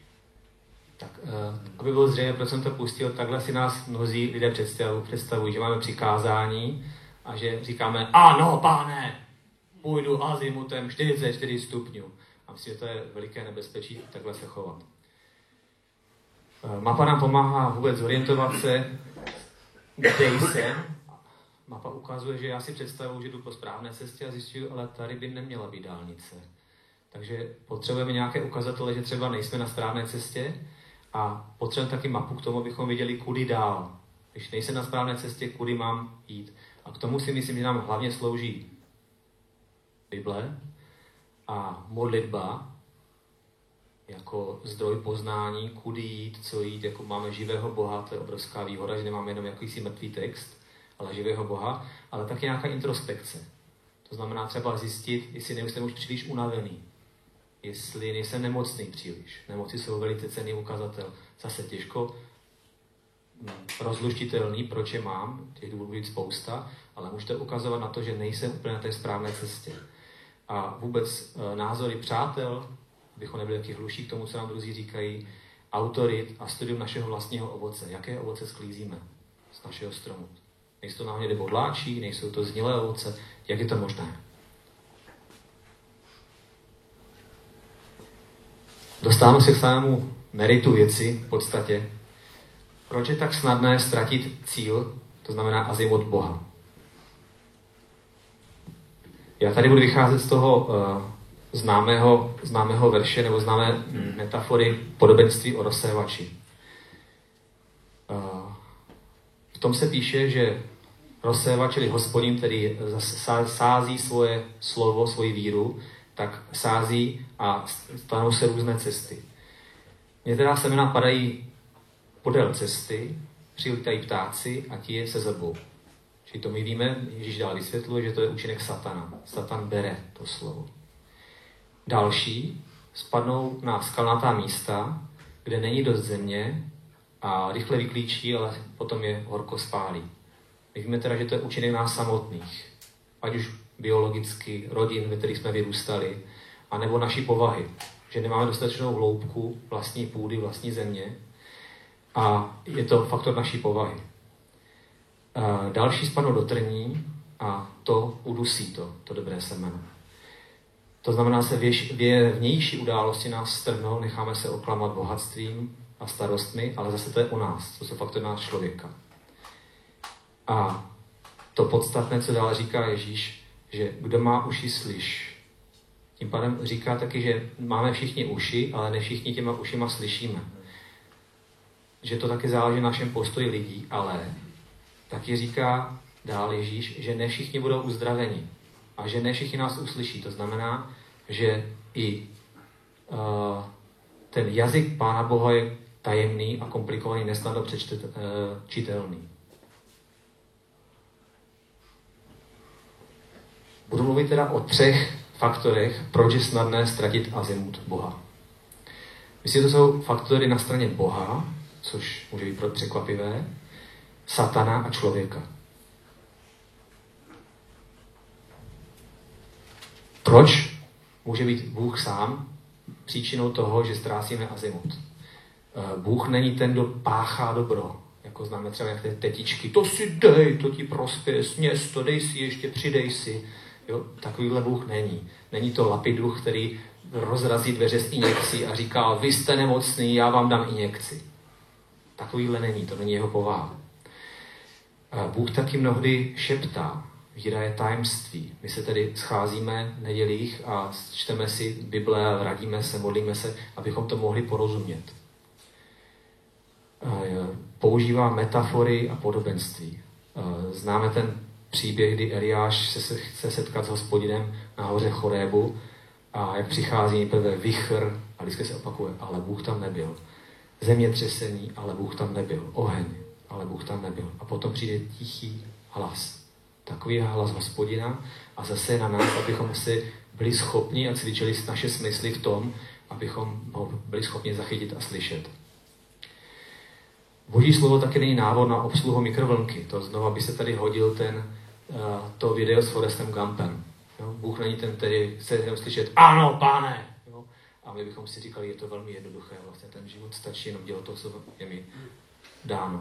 [0.96, 1.30] Tak, uh,
[1.78, 5.60] aby bylo zřejmé, proč jsem to pustil, takhle si nás mnozí lidé představují, představují, že
[5.60, 6.92] máme přikázání
[7.24, 9.26] a že říkáme, ano, pane,
[9.82, 12.12] půjdu azimutem 44 stupňů.
[12.48, 14.76] A myslím, že to je veliké nebezpečí takhle se chovat.
[16.62, 18.98] Uh, mapa nám pomáhá vůbec zorientovat se,
[19.96, 20.10] kde
[20.52, 20.84] jsem.
[21.68, 25.14] Mapa ukazuje, že já si představuji, že jdu po správné cestě a zjišťuju, ale tady
[25.14, 26.36] by neměla být dálnice.
[27.12, 30.54] Takže potřebujeme nějaké ukazatele, že třeba nejsme na správné cestě
[31.12, 33.96] a potřebujeme taky mapu k tomu, abychom viděli, kudy dál.
[34.32, 36.54] Když nejsem na správné cestě, kudy mám jít.
[36.84, 38.70] A k tomu si myslím, že nám hlavně slouží
[40.10, 40.58] Bible
[41.48, 42.73] a modlitba
[44.08, 48.96] jako zdroj poznání, kudy jít, co jít, jako máme živého Boha, to je obrovská výhoda,
[48.96, 50.60] že nemáme jenom jakýsi mrtvý text,
[50.98, 53.44] ale živého Boha, ale taky nějaká introspekce.
[54.08, 56.82] To znamená třeba zjistit, jestli nejsem už příliš unavený,
[57.62, 59.40] jestli nejsem nemocný příliš.
[59.48, 61.12] Nemoci jsou velice cený ukazatel.
[61.40, 62.16] Zase těžko
[63.42, 68.18] hm, rozluštitelný, proč je mám, těch důvodů být spousta, ale můžete ukazovat na to, že
[68.18, 69.72] nejsem úplně na té správné cestě.
[70.48, 72.68] A vůbec e, názory přátel,
[73.16, 75.28] abychom nebyli taky hluší k tomu, co nám druzí říkají,
[75.72, 77.86] autorit a studium našeho vlastního ovoce.
[77.90, 78.98] Jaké ovoce sklízíme
[79.52, 80.28] z našeho stromu?
[80.82, 83.18] Nejsou to náhodně bodláčí, nejsou to znilé ovoce.
[83.48, 84.20] Jak je to možné?
[89.02, 91.90] Dostáváme se k samému meritu věci v podstatě.
[92.88, 96.44] Proč je tak snadné ztratit cíl, to znamená azimut Boha?
[99.40, 101.13] Já tady budu vycházet z toho uh,
[101.54, 103.84] známého, známého verše nebo známé
[104.16, 106.30] metafory podobenství o rozsévači.
[108.10, 108.52] Uh,
[109.52, 110.62] v tom se píše, že
[111.22, 112.78] rozsévač, čili hospodin, který
[113.46, 115.78] sází svoje slovo, svoji víru,
[116.14, 117.64] tak sází a
[117.96, 119.18] stanou se různé cesty.
[120.24, 121.44] Některá semena padají
[122.22, 123.18] podél cesty,
[123.54, 125.54] přilítají ptáci a ti je se zebou.
[126.24, 129.14] Čili to my víme, Ježíš dál vysvětluje, že to je účinek satana.
[129.24, 130.66] Satan bere to slovo.
[131.86, 135.02] Další spadnou na skalnatá místa,
[135.44, 136.70] kde není dost země
[137.22, 140.02] a rychle vyklíčí, ale potom je horko spálí.
[140.74, 142.72] My víme teda, že to je účinek nás samotných.
[143.22, 146.18] Ať už biologicky, rodin, ve kterých jsme vyrůstali,
[146.70, 147.70] anebo naší povahy.
[148.10, 151.16] Že nemáme dostatečnou hloubku vlastní půdy, vlastní země.
[152.14, 153.94] A je to faktor naší povahy.
[155.34, 157.04] A další spadnou do trní
[157.40, 159.93] a to udusí to, to dobré semeno.
[161.04, 166.74] To znamená, se věž, vě, vnější události nás strhnou, necháme se oklamat bohatstvím a starostmi,
[166.76, 168.90] ale zase to je u nás, to jsou faktor nás člověka.
[170.46, 170.86] A
[171.54, 175.36] to podstatné, co dále říká Ježíš, že kdo má uši, slyš.
[176.14, 180.40] Tím pádem říká taky, že máme všichni uši, ale ne všichni těma ušima slyšíme.
[182.02, 184.34] Že to taky záleží na našem postoji lidí, ale
[185.08, 188.48] taky říká dál Ježíš, že ne všichni budou uzdraveni
[188.96, 190.22] a že ne všichni nás uslyší.
[190.22, 190.90] To znamená,
[191.28, 192.28] že i
[193.08, 193.18] uh,
[194.30, 199.16] ten jazyk Pána Boha je tajemný a komplikovaný, nesnadno přečitelný.
[199.16, 199.24] Uh,
[203.88, 208.20] Budu mluvit teda o třech faktorech, proč je snadné ztratit azimut Boha.
[209.44, 211.44] Myslím, že to jsou faktory na straně Boha,
[211.80, 213.46] což může být překvapivé,
[214.26, 215.53] satana a člověka.
[220.24, 220.76] Proč
[221.24, 222.48] může být Bůh sám
[223.04, 224.98] příčinou toho, že ztrácíme azimut?
[225.76, 230.10] Eh, Bůh není ten, kdo páchá dobro, jako známe třeba jak ty tetičky, to si
[230.10, 233.46] dej, to ti prospěje, sněz to, dej si ještě, přidej si.
[233.88, 235.28] Jo, takovýhle Bůh není.
[235.52, 236.80] Není to lapiduch, který
[237.12, 241.22] rozrazí dveře s injekcí a říká, vy jste nemocný, já vám dám injekci.
[242.16, 243.76] Takovýhle není, to není jeho povaha.
[245.34, 248.52] Bůh taky mnohdy šeptá, víra je tajemství.
[248.62, 254.06] My se tedy scházíme v nedělích a čteme si Bible, radíme se, modlíme se, abychom
[254.06, 255.02] to mohli porozumět.
[257.78, 259.98] Používá metafory a podobenství.
[260.72, 265.76] Známe ten příběh, kdy Eliáš se chce setkat s hospodinem na hoře Chorébu
[266.32, 270.16] a jak přichází nejprve vichr a vždycky se opakuje, ale Bůh tam nebyl.
[270.80, 272.70] Zemětřesení, ale Bůh tam nebyl.
[272.72, 273.04] Oheň,
[273.48, 274.32] ale Bůh tam nebyl.
[274.40, 276.43] A potom přijde tichý hlas.
[276.84, 278.24] Takový hlas hospodina
[278.56, 282.74] a zase je na nás, abychom si byli schopni a cvičili naše smysly v tom,
[283.10, 285.50] abychom ho byli schopni zachytit a slyšet.
[287.48, 289.86] Boží slovo taky není návod na obsluhu mikrovlnky.
[289.90, 291.36] To znova by se tady hodil ten
[291.88, 291.96] uh,
[292.38, 293.84] to video s Forestem Gumpem.
[294.20, 294.34] Jo?
[294.38, 297.06] Bůh není ten, který chce jenom slyšet, ano, pane.
[297.30, 297.44] Jo?
[297.84, 301.04] A my bychom si říkali, je to velmi jednoduché, vlastně ten život stačí jenom dělat
[301.04, 301.86] to, co je mi
[302.64, 303.00] dáno.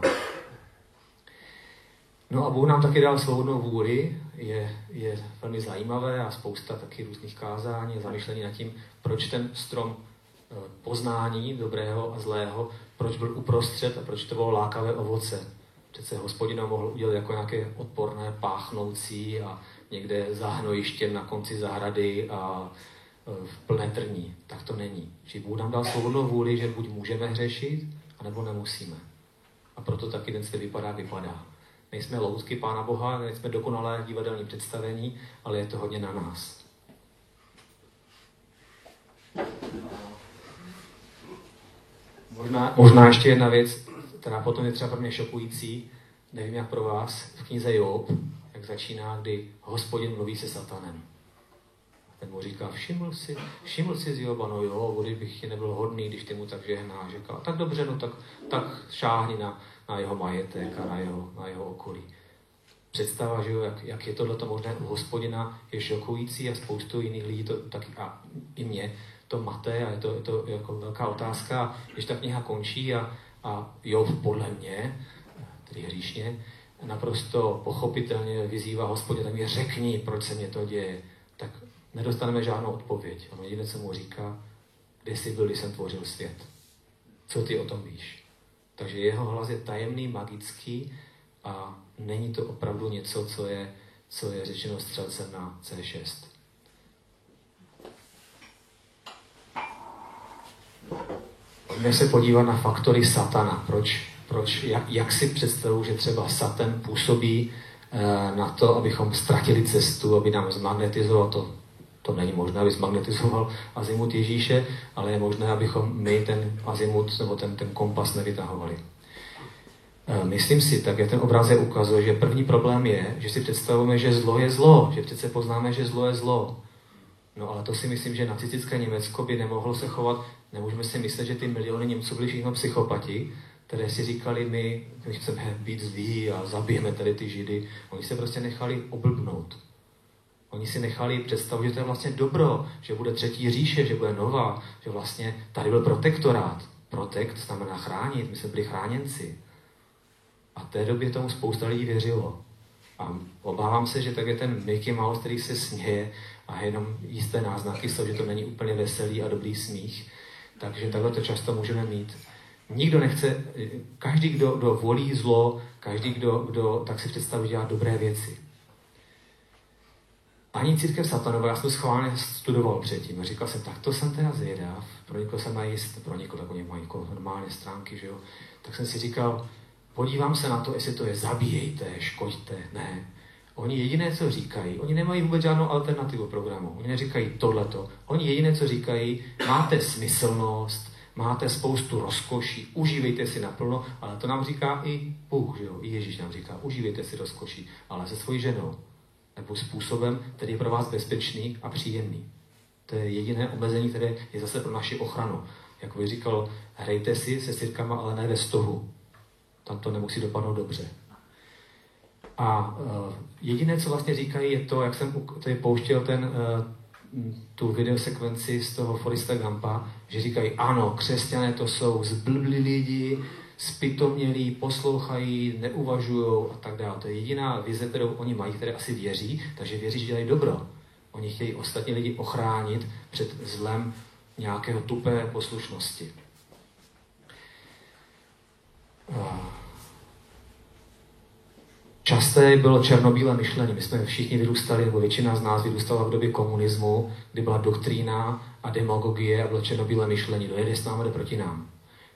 [2.30, 7.04] No a Bůh nám taky dal svobodnou vůli, je, je velmi zajímavé a spousta taky
[7.04, 13.16] různých kázání a zamýšlení nad tím, proč ten strom eh, poznání dobrého a zlého, proč
[13.16, 15.46] byl uprostřed a proč to bylo lákavé ovoce
[15.94, 22.30] přece hospodina mohl udělat jako nějaké odporné páchnoucí a někde za hnojištěm na konci zahrady
[22.30, 22.70] a
[23.26, 24.34] e, v plné trní.
[24.46, 25.12] Tak to není.
[25.24, 27.84] Že Bůh nám dal svobodnou vůli, že buď můžeme hřešit,
[28.18, 28.96] anebo nemusíme.
[29.76, 31.46] A proto taky ten svět vypadá, vypadá.
[31.94, 36.64] Nejsme loutky Pána Boha, nejsme dokonalé divadelní představení, ale je to hodně na nás.
[42.30, 43.88] Možná, možná ještě jedna věc,
[44.20, 45.90] která potom je třeba pro mě šokující,
[46.32, 48.10] nevím jak pro vás, v knize Job,
[48.54, 51.02] jak začíná, kdy hospodin mluví se satanem.
[52.20, 56.08] Ten mu říká, všiml si, všiml si z Joba, no jo, bych ti nebyl hodný,
[56.08, 57.10] když ty mu tak žehnáš.
[57.10, 58.10] Říká, tak dobře, no tak,
[58.50, 62.02] tak šáhni na, na jeho majetek a na jeho, na jeho okolí.
[62.90, 67.26] Představa, že jo, jak, jak je tohle možné u hospodina, je šokující a spoustu jiných
[67.26, 68.22] lidí to taky, a
[68.56, 68.92] i mě,
[69.28, 71.76] to mate a je to, je to jako velká otázka.
[71.92, 75.06] Když ta kniha končí a, a Job podle mě,
[75.68, 76.44] tedy hříšně,
[76.82, 81.02] naprosto pochopitelně vyzývá hospodina, mi řekni, proč se mě to děje,
[81.36, 81.50] tak
[81.94, 83.28] nedostaneme žádnou odpověď.
[83.32, 84.38] On jediné, co mu říká,
[85.02, 86.36] kde jsi byl, když jsem tvořil svět.
[87.26, 88.23] Co ty o tom víš?
[88.74, 90.92] Takže jeho hlas je tajemný, magický
[91.44, 93.74] a není to opravdu něco, co je,
[94.08, 96.26] co je řečeno střelcem na C6.
[101.66, 103.64] Pojďme se podívat na faktory satana.
[103.66, 107.52] Proč, proč jak, jak si představuji, že třeba satan působí
[107.92, 108.02] e,
[108.36, 111.54] na to, abychom ztratili cestu, aby nám zmagnetizoval to,
[112.06, 117.36] to není možné, aby zmagnetizoval azimut Ježíše, ale je možné, abychom my ten azimut nebo
[117.36, 118.76] ten, ten kompas nevytahovali.
[120.06, 123.98] E, myslím si, tak jak ten obrázek ukazuje, že první problém je, že si představujeme,
[123.98, 126.56] že zlo je zlo, že přece poznáme, že zlo je zlo.
[127.36, 131.24] No ale to si myslím, že nacistické Německo by nemohlo se chovat, nemůžeme si myslet,
[131.24, 133.32] že ty miliony Němců byli všichni psychopati,
[133.66, 137.68] které si říkali, my, my chceme být zlí a zabijeme tady ty židy.
[137.90, 139.56] Oni se prostě nechali oblbnout.
[140.54, 144.12] Oni si nechali představit, že to je vlastně dobro, že bude třetí říše, že bude
[144.12, 146.64] nová, že vlastně tady byl protektorát.
[146.88, 149.38] Protekt znamená chránit, my jsme byli chráněnci.
[150.56, 152.40] A v té době tomu spousta lidí věřilo.
[152.98, 156.12] A obávám se, že tak je ten Mickey Mouse, který se směje
[156.48, 160.10] a jenom jisté náznaky jsou, že to není úplně veselý a dobrý smích.
[160.58, 162.16] Takže takhle to často můžeme mít.
[162.70, 163.44] Nikdo nechce,
[163.98, 168.43] každý, kdo, kdo volí zlo, každý, kdo, kdo tak si představí dělat dobré věci.
[170.54, 174.32] Ani církev satanova, já jsem schválně studoval předtím a říkal jsem, tak to jsem teda
[174.32, 178.16] zvědav, pronikl jsem na jist, pronikl, tak oni mají normálně stránky, že jo.
[178.62, 179.46] Tak jsem si říkal,
[179.94, 183.10] podívám se na to, jestli to je zabíjejte, škoďte, ne.
[183.54, 186.74] Oni jediné, co říkají, oni nemají vůbec žádnou alternativu programu.
[186.78, 187.88] Oni neříkají tohleto.
[188.06, 194.44] Oni jediné, co říkají, máte smyslnost, máte spoustu rozkoší, užívejte si naplno, ale to nám
[194.44, 195.78] říká i Bůh, že jo?
[195.82, 198.74] i Ježíš nám říká, užívejte si rozkoší, ale se svojí ženou
[199.36, 202.24] nebo způsobem, který je pro vás bezpečný a příjemný.
[202.86, 205.44] To je jediné omezení, které je zase pro naši ochranu.
[205.82, 208.90] Jak bych říkal, hrajte si se sirkama, ale ne ve stohu.
[209.64, 210.88] Tam to nemusí dopadnout dobře.
[212.38, 216.64] A uh, jediné, co vlastně říkají, je to, jak jsem tady pouštěl ten, uh,
[217.54, 223.18] tu videosekvenci z toho Forista Gampa, že říkají, ano, křesťané to jsou zblblí lidi,
[223.64, 226.98] spitomnělí, poslouchají, neuvažují a tak dále.
[227.00, 230.66] To je jediná vize, kterou oni mají, které asi věří, takže věří, že dělají dobro.
[231.12, 233.94] Oni chtějí ostatní lidi ochránit před zlem
[234.38, 236.12] nějakého tupé poslušnosti.
[242.02, 243.72] Časté bylo černobílé myšlení.
[243.72, 248.46] My jsme všichni vyrůstali, nebo většina z nás vyrůstala v době komunismu, kdy byla doktrína
[248.62, 250.48] a demagogie a bylo černobílé myšlení.
[250.48, 251.73] Dojede s námi, jde proti nám.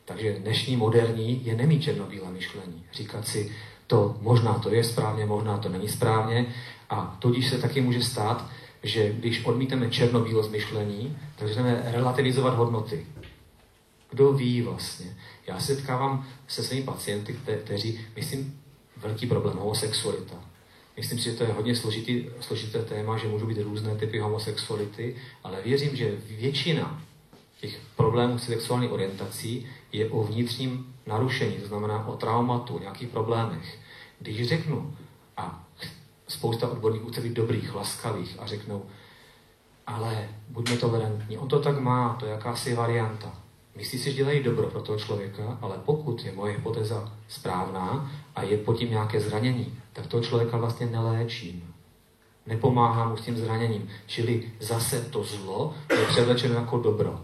[0.08, 2.84] Takže dnešní moderní je nemít černobílé myšlení.
[2.92, 3.52] Říkat si,
[3.86, 6.46] to možná to je správně, možná to není správně.
[6.90, 8.50] A tudíž se taky může stát,
[8.82, 13.06] že když odmíteme černobílost myšlení, tak začneme relativizovat hodnoty.
[14.10, 15.16] Kdo ví vlastně?
[15.46, 18.60] Já se setkávám se svými pacienty, kte- kteří, myslím,
[18.96, 20.34] velký problém, homosexualita.
[20.96, 25.16] Myslím si, že to je hodně složitý, složité téma, že můžou být různé typy homosexuality,
[25.44, 27.02] ale věřím, že většina
[27.60, 33.78] těch problémů s sexuální orientací je o vnitřním narušení, to znamená o traumatu, nějakých problémech.
[34.18, 34.96] Když řeknu,
[35.36, 35.64] a
[36.28, 38.82] spousta odborníků chce být dobrých, laskavých a řeknou,
[39.86, 43.32] ale buďme tolerantní, on to tak má, to je jakási varianta.
[43.76, 48.42] Myslí si, že dělají dobro pro toho člověka, ale pokud je moje hypotéza správná a
[48.42, 51.74] je pod tím nějaké zranění, tak toho člověka vlastně neléčím.
[52.46, 53.88] Nepomáhám mu s tím zraněním.
[54.06, 57.20] Čili zase to zlo je převlečeno jako dobro.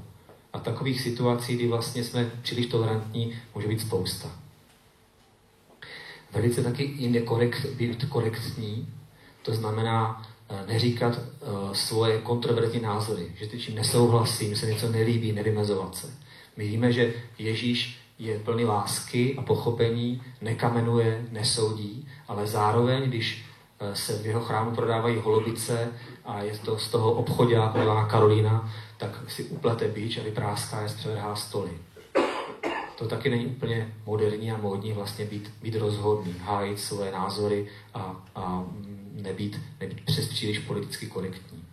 [0.54, 4.30] A takových situací, kdy vlastně jsme příliš tolerantní, může být spousta.
[6.32, 8.88] Velice taky je korekt, být korektní,
[9.42, 10.22] to znamená
[10.66, 11.20] neříkat
[11.72, 16.10] svoje kontroverzní názory, že čím nesouhlasím, se něco nelíbí, nevymezovat se.
[16.56, 23.44] My víme, že Ježíš je plný lásky a pochopení, nekamenuje, nesoudí, ale zároveň, když
[23.94, 25.88] se v jeho chrámu prodávají holubice
[26.24, 30.88] a je to z toho obchodáku Milana Karolína, tak si uplete bič a vypráská je,
[30.88, 31.70] zpřevrhá stoly.
[32.98, 38.24] to taky není úplně moderní a módní vlastně být, být rozhodný, hájit své názory a,
[38.34, 38.64] a
[39.12, 41.64] nebýt, nebýt přes příliš politicky korektní.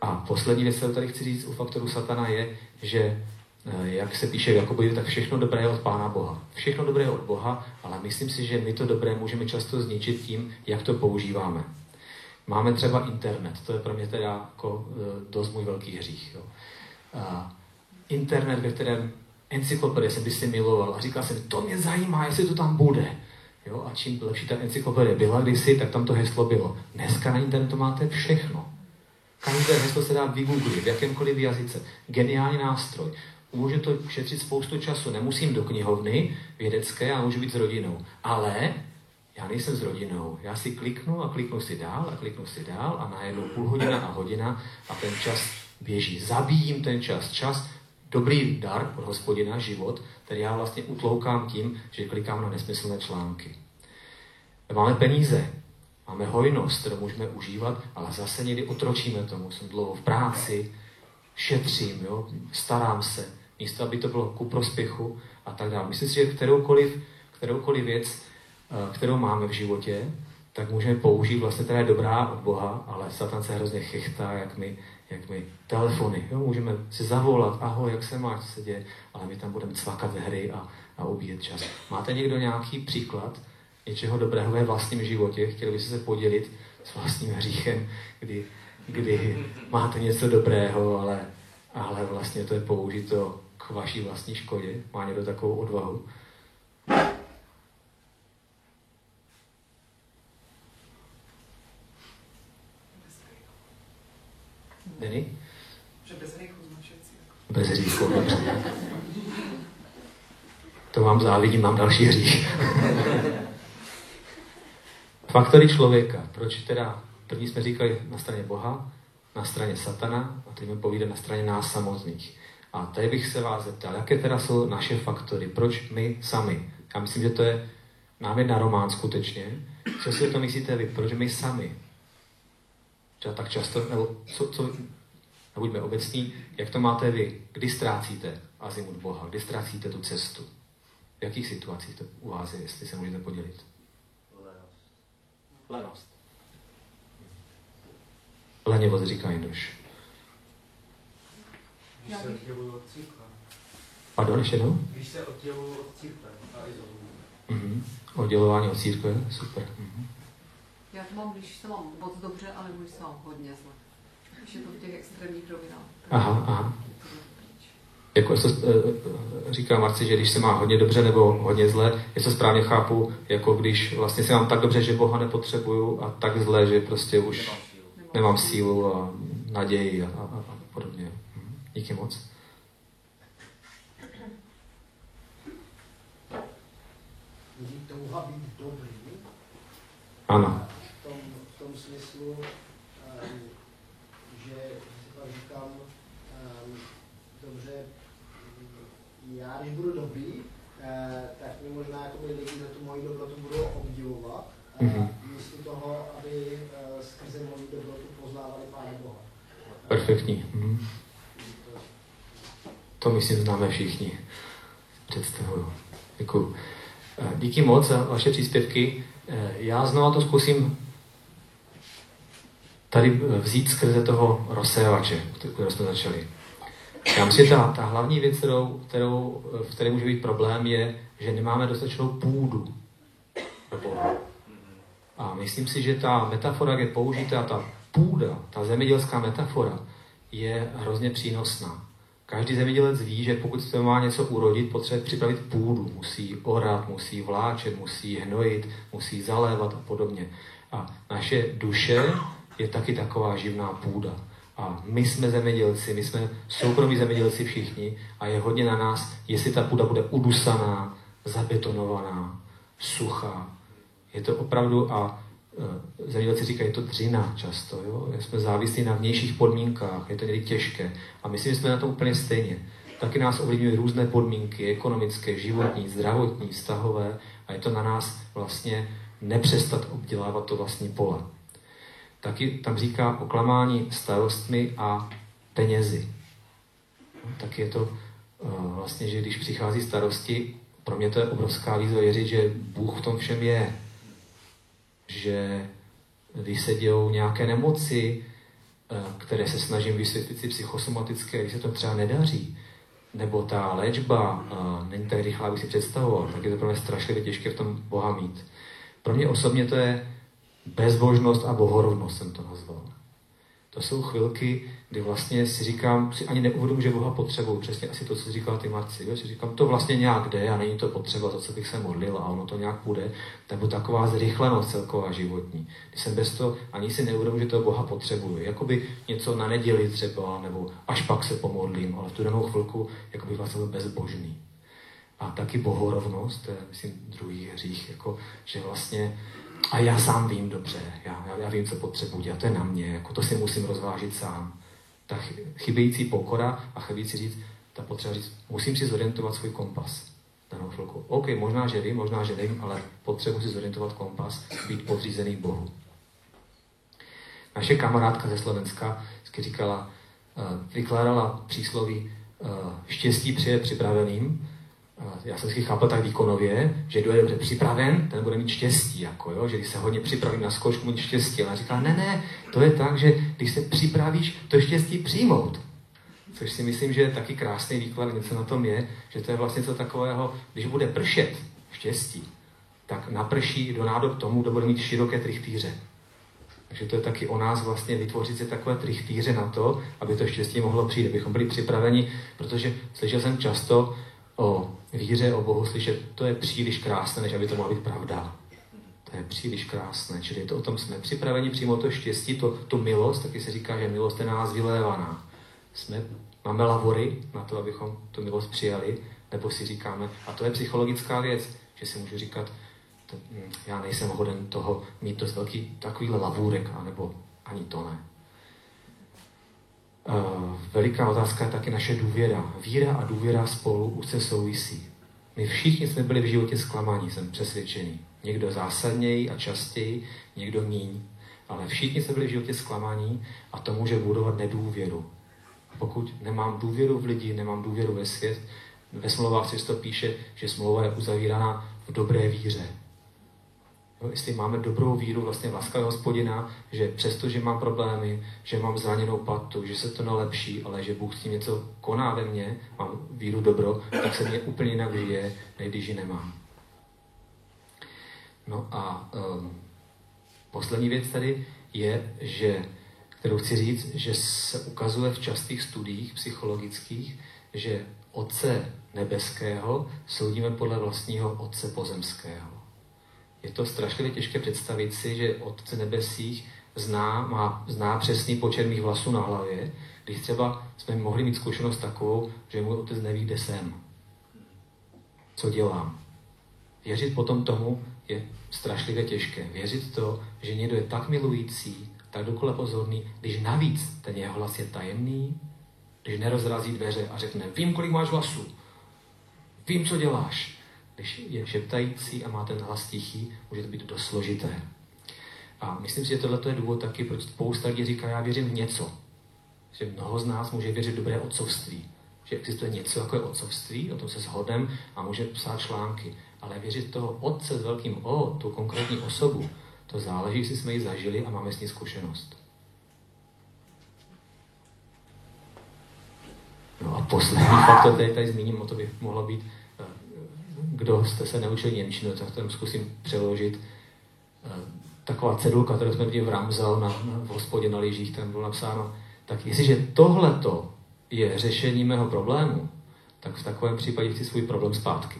[0.00, 3.24] A poslední věc, kterou tady chci říct u faktoru satana je, že
[3.66, 6.42] eh, jak se píše v Jakobovi, tak všechno dobré je od Pána Boha.
[6.54, 10.20] Všechno dobré je od Boha, ale myslím si, že my to dobré můžeme často zničit
[10.20, 11.64] tím, jak to používáme.
[12.48, 16.34] Máme třeba internet, to je pro mě teda jako eh, dost můj velký hřích.
[16.34, 16.42] Jo.
[17.14, 17.56] A
[18.08, 19.12] internet, ve kterém
[19.50, 23.16] encyklopedie jsem by si miloval a říkal jsem, to mě zajímá, jestli to tam bude.
[23.66, 26.76] Jo, a čím lepší ta encyklopedie byla kdysi, tak tam to heslo bylo.
[26.94, 28.72] Dneska na internetu máte všechno.
[29.40, 31.82] Každé heslo se dá vygooglit v jakémkoliv jazyce.
[32.06, 33.10] Geniální nástroj.
[33.52, 35.10] Může to šetřit spoustu času.
[35.10, 37.98] Nemusím do knihovny vědecké, a můžu být s rodinou.
[38.24, 38.74] Ale
[39.38, 40.38] já nejsem s rodinou.
[40.42, 43.98] Já si kliknu a kliknu si dál a kliknu si dál a najednou půl hodina
[43.98, 45.40] a hodina a ten čas
[45.80, 46.20] běží.
[46.20, 47.32] Zabíjím ten čas.
[47.32, 47.68] Čas,
[48.10, 53.54] dobrý dar od hospodina, život, který já vlastně utloukám tím, že klikám na nesmyslné články.
[54.74, 55.50] Máme peníze,
[56.08, 59.50] máme hojnost, kterou můžeme užívat, ale zase někdy otročíme tomu.
[59.50, 60.72] Jsem dlouho v práci,
[61.34, 65.88] šetřím, jo, starám se, místo, aby to bylo ku prospěchu a tak dále.
[65.88, 67.00] Myslím si, že kteroukoliv,
[67.32, 68.28] kteroukoliv věc,
[68.92, 70.10] kterou máme v životě,
[70.52, 74.56] tak můžeme použít, vlastně která je dobrá od Boha, ale Satan se hrozně chychtá, jak
[74.56, 74.76] my,
[75.10, 76.28] jak my telefony.
[76.30, 76.38] Jo?
[76.38, 80.14] Můžeme si zavolat, ahoj, jak se máš, co se děje, ale my tam budeme cvakat
[80.16, 81.64] hry a, a ubíjet čas.
[81.90, 83.40] Máte někdo nějaký příklad
[83.86, 85.46] něčeho dobrého ve vlastním životě?
[85.46, 86.52] Chtěli byste se podělit
[86.84, 87.88] s vlastním hříchem,
[88.20, 88.44] kdy,
[88.88, 91.20] kdy máte něco dobrého, ale,
[91.74, 94.74] ale vlastně to je použito k vaší vlastní škodě.
[94.92, 96.04] Má někdo takovou odvahu?
[104.98, 105.26] Denny?
[106.04, 107.12] Že bez hříchu značící.
[107.50, 108.36] Bez hříchu, dobře.
[110.90, 112.48] To vám závidím, mám další hřích.
[115.28, 116.28] Faktory člověka.
[116.32, 118.92] Proč teda první jsme říkali na straně Boha,
[119.36, 122.36] na straně satana a teď mi povíde na straně nás samotných.
[122.72, 126.72] A tady bych se vás zeptal, jaké teda jsou naše faktory, proč my sami?
[126.94, 127.70] Já myslím, že to je
[128.20, 129.44] námět román skutečně.
[130.02, 130.86] Co si o to myslíte vy?
[130.86, 131.76] Proč my sami?
[133.18, 134.70] Třeba tak často, nebo co, co,
[135.56, 137.42] nebuďme obecní, jak to máte vy?
[137.52, 139.26] Kdy ztrácíte azimut Boha?
[139.28, 140.42] Kdy ztrácíte tu cestu?
[141.20, 143.64] V jakých situacích to u vás je, jestli se můžete podělit?
[144.44, 144.78] Lenost.
[145.68, 146.06] Lenost.
[148.66, 149.70] Lenivost říká Jinduš.
[152.06, 153.24] Když se odděluju od církve.
[154.14, 154.78] Pardon, ještě jednou?
[154.90, 156.98] Když se odděluju od církve a izoluju.
[157.48, 157.84] Mhm.
[158.14, 159.68] Oddělování od církve, super.
[159.78, 160.08] Mhm.
[160.92, 163.72] Já to mám, když se mám moc dobře, ale když se mám hodně zle.
[164.42, 165.82] Když je to v těch extrémních rovinách.
[166.10, 166.72] Aha, aha.
[168.14, 168.52] Jako to, e,
[169.52, 173.12] říká Marci, že když se má hodně dobře nebo hodně zle, je to správně chápu,
[173.28, 177.18] jako když vlastně se mám tak dobře, že Boha nepotřebuju a tak zle, že prostě
[177.18, 178.10] už Nemám sílu.
[178.14, 179.10] nemám sílu a
[179.50, 181.12] naději a, a, a podobně.
[181.36, 181.62] Mhm.
[181.74, 182.28] Díky moc.
[187.60, 188.88] Není touha být dobrý,
[190.28, 190.66] Ano.
[192.28, 192.44] Smyslu,
[193.22, 193.40] um,
[194.46, 196.78] že si pak říkám, um,
[197.42, 197.70] dobře,
[198.60, 200.42] mm, já když budu dobrý, uh,
[201.40, 204.44] tak mě možná jakoby lidi za tu moji dobrotu budou obdivovat,
[204.80, 205.08] Mhm.
[205.36, 206.58] místo toho, aby
[206.96, 209.16] uh, skrze moji dobrotu poznávali Pána Boha.
[209.88, 210.44] Perfektní.
[210.54, 210.86] Mhm.
[212.98, 214.18] To myslím známe všichni.
[215.06, 215.72] Představuju.
[216.18, 216.54] Děkuju.
[217.18, 219.04] Eh, Díky moc za vaše příspěvky.
[219.28, 220.78] Eh, Já znova to zkusím
[222.90, 223.10] tady
[223.42, 226.28] vzít skrze toho rozsévače, kterého jsme začali.
[227.18, 230.94] Já myslím, že ta, ta hlavní věc, kterou, kterou, v které může být problém, je,
[231.20, 232.74] že nemáme dostatečnou půdu.
[235.18, 239.78] A myslím si, že ta metafora, jak je použitá, ta půda, ta zemědělská metafora,
[240.32, 241.84] je hrozně přínosná.
[242.26, 245.90] Každý zemědělec ví, že pokud se má něco urodit, potřebuje připravit půdu.
[245.94, 250.26] Musí orat, musí vláčet, musí hnojit, musí zalévat a podobně.
[250.72, 252.14] A naše duše
[252.58, 254.10] je taky taková živná půda.
[254.56, 259.52] A my jsme zemědělci, my jsme soukromí zemědělci všichni a je hodně na nás, jestli
[259.52, 262.40] ta půda bude udusaná, zabetonovaná,
[262.78, 263.50] suchá.
[264.14, 265.22] Je to opravdu, a
[265.58, 268.08] e, zemědělci říkají, je to dřina často, jo?
[268.20, 270.92] jsme závislí na vnějších podmínkách, je to někdy těžké.
[271.22, 272.58] A myslím, že jsme na tom úplně stejně.
[273.00, 278.88] Taky nás ovlivňují různé podmínky, ekonomické, životní, zdravotní, vztahové a je to na nás vlastně
[279.20, 281.18] nepřestat obdělávat to vlastní pole.
[282.28, 285.10] Taky tam říká oklamání starostmi a
[285.54, 286.08] penězi.
[287.24, 287.88] No, tak je to
[288.50, 293.00] vlastně, že když přichází starosti, pro mě to je obrovská výzva věřit, že Bůh v
[293.00, 293.76] tom všem je.
[295.06, 295.66] Že
[296.34, 298.24] když se dějou nějaké nemoci,
[298.90, 302.58] eh, které se snažím vysvětlit si psychosomatické, když se to třeba nedaří,
[303.14, 306.76] nebo ta léčba uh, není tak rychlá, aby si představoval, tak je to pro mě
[306.76, 308.46] strašlivě těžké v tom Boha mít.
[309.02, 310.17] Pro mě osobně to je
[310.74, 312.82] bezbožnost a bohorovnost, jsem to nazval.
[313.70, 317.60] To jsou chvilky, kdy vlastně si říkám, si ani neuvědomuji, že Boha potřebuju.
[317.60, 319.04] Přesně asi to, co říkal ty Marci.
[319.08, 319.16] Jo?
[319.16, 322.18] Si říkám, to vlastně nějak jde a není to potřeba, za co bych se modlil
[322.18, 323.12] a ono to nějak půjde.
[323.50, 325.68] Nebo taková zrychlenost celková životní.
[325.90, 328.38] Když jsem bez toho ani si neuvědomuji, že to Boha potřebuju.
[328.38, 332.88] Jakoby něco na neděli třeba, nebo až pak se pomodlím, ale v tu danou chvilku
[333.12, 334.47] jakoby vlastně byl bezbožný.
[335.20, 339.18] A taky bohorovnost, to je, myslím, druhý hřích, jako, že vlastně
[339.70, 342.64] a já sám vím dobře, já, já, já vím, co potřebuji dělat, to je na
[342.64, 344.52] mě, jako to si musím rozvážit sám.
[345.06, 345.18] Ta
[345.56, 347.38] chybějící pokora a chybějící říct,
[347.72, 350.04] ta potřeba říct, musím si zorientovat svůj kompas.
[350.50, 351.04] Danou chvilku.
[351.08, 355.70] OK, možná, že vím, možná, že vím, ale potřebuji si zorientovat kompas, být podřízený Bohu.
[357.56, 359.04] Naše kamarádka ze Slovenska
[359.38, 359.90] říkala,
[360.36, 360.44] uh,
[360.74, 362.48] vykládala přísloví uh,
[362.86, 364.48] štěstí přijde připraveným,
[365.24, 369.00] já jsem si chápal tak výkonově, že kdo je dobře připraven, ten bude mít štěstí,
[369.00, 371.42] jako jo, že když se hodně připravím na zkoušku, mít štěstí.
[371.42, 372.22] Ale říká, ne, ne,
[372.52, 375.60] to je tak, že když se připravíš, to štěstí přijmout.
[376.34, 379.36] Což si myslím, že je taky krásný výklad, něco na tom je, že to je
[379.36, 381.36] vlastně něco takového, když bude pršet
[381.72, 382.28] štěstí,
[382.86, 385.74] tak naprší do nádob tomu, kdo bude mít široké trichtýře.
[386.68, 390.26] Takže to je taky o nás vlastně vytvořit si takové trichtýře na to, aby to
[390.26, 393.96] štěstí mohlo přijít, abychom byli připraveni, protože slyšel jsem často,
[394.38, 398.36] o víře, o Bohu slyšet, to je příliš krásné, než aby to mohla být pravda.
[399.10, 400.22] To je příliš krásné.
[400.22, 403.78] Čili to o tom, jsme připraveni přijmout to štěstí, to, tu milost, taky se říká,
[403.78, 405.26] že milost je na nás vylévaná.
[405.74, 406.02] Jsme,
[406.44, 408.98] máme lavory na to, abychom tu milost přijali,
[409.32, 412.52] nebo si říkáme, a to je psychologická věc, že si můžu říkat,
[413.06, 417.14] to, hm, já nejsem hoden toho mít to velký takovýhle lavůrek, anebo
[417.44, 418.04] ani to ne.
[420.72, 422.52] Veliká otázka je taky naše důvěra.
[422.64, 424.86] Víra a důvěra spolu se souvisí.
[425.36, 428.00] My všichni jsme byli v životě zklamáni, jsem přesvědčený.
[428.24, 430.04] Někdo zásadněji a častěji,
[430.36, 431.02] někdo míň.
[431.48, 435.06] Ale všichni jsme byli v životě zklamáni a to může budovat nedůvěru.
[435.78, 438.40] Pokud nemám důvěru v lidi, nemám důvěru ve svět,
[438.92, 442.66] ve smlouvách se to píše, že smlouva je uzavírána v dobré víře.
[444.02, 448.78] Jo, jestli máme dobrou víru vlastně laskavého hospodina, že přesto, že mám problémy, že mám
[448.78, 452.60] zraněnou patu, že se to nelepší, ale že Bůh s tím něco koná ve mně,
[452.78, 456.34] mám víru dobro, tak se mě úplně jinak žije, než když ji nemám.
[458.46, 459.60] No a um,
[460.50, 462.64] poslední věc tady je, že,
[463.08, 467.20] kterou chci říct, že se ukazuje v častých studiích psychologických,
[467.54, 472.57] že Otce nebeského soudíme podle vlastního Otce pozemského
[473.42, 478.82] je to strašlivě těžké představit si, že Otce nebesích zná, má, zná přesný počet mých
[478.82, 479.72] vlasů na hlavě,
[480.04, 483.74] když třeba jsme mohli mít zkušenost takovou, že můj otec neví, kde jsem.
[485.36, 486.00] Co dělám.
[486.84, 489.44] Věřit potom tomu je strašlivě těžké.
[489.52, 494.58] Věřit to, že někdo je tak milující, tak dokola pozorný, když navíc ten jeho hlas
[494.58, 495.40] je tajemný,
[496.02, 498.46] když nerozrazí dveře a řekne, vím, kolik máš vlasů,
[499.66, 500.57] vím, co děláš,
[500.98, 504.62] když je šeptající a má ten hlas tichý, může to být dost složité.
[505.60, 508.54] A myslím si, že tohle je důvod taky, proč spousta lidí říká, já věřím v
[508.54, 508.92] něco.
[509.72, 511.90] Že mnoho z nás může věřit dobré otcovství.
[512.24, 516.14] Že existuje něco jako je otcovství, o tom se shodem a může psát články.
[516.42, 519.50] Ale věřit toho otce s velkým O, tu konkrétní osobu,
[519.86, 522.36] to záleží, jestli jsme ji zažili a máme s ní zkušenost.
[526.80, 529.44] No a poslední faktor, který tady zmíním, o to by mohlo být
[530.78, 533.60] kdo jste se neučili Němčinu, tak to zkusím přeložit.
[534.44, 534.50] Eh,
[535.04, 538.42] taková cedulka, kterou jsme viděli v Ramzel na, na, v hospodě na lyžích, tam bylo
[538.42, 538.94] napsáno,
[539.26, 540.74] tak jestliže tohleto
[541.10, 542.68] je řešení mého problému,
[543.20, 545.18] tak v takovém případě chci svůj problém zpátky.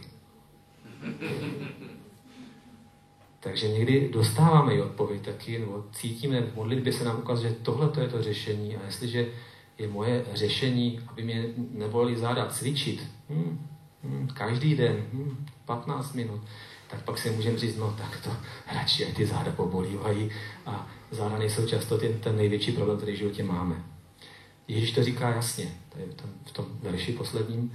[3.40, 7.90] Takže někdy dostáváme i odpověď taky, nebo cítíme v modlitbě se nám ukazuje, že tohle
[8.00, 9.26] je to řešení a jestliže
[9.78, 13.68] je moje řešení, aby mě nevolili záda cvičit, Hmm,
[14.34, 15.07] každý den,
[15.64, 16.40] 15 hmm, minut,
[16.90, 18.30] tak pak si můžeme říct, no tak to
[18.74, 20.30] radši ty záda pobolívají
[20.66, 23.84] a záda nejsou často ten, ten největší problém, který v životě máme.
[24.68, 26.05] Ježíš to říká jasně, tady
[26.46, 27.72] v tom verši posledním.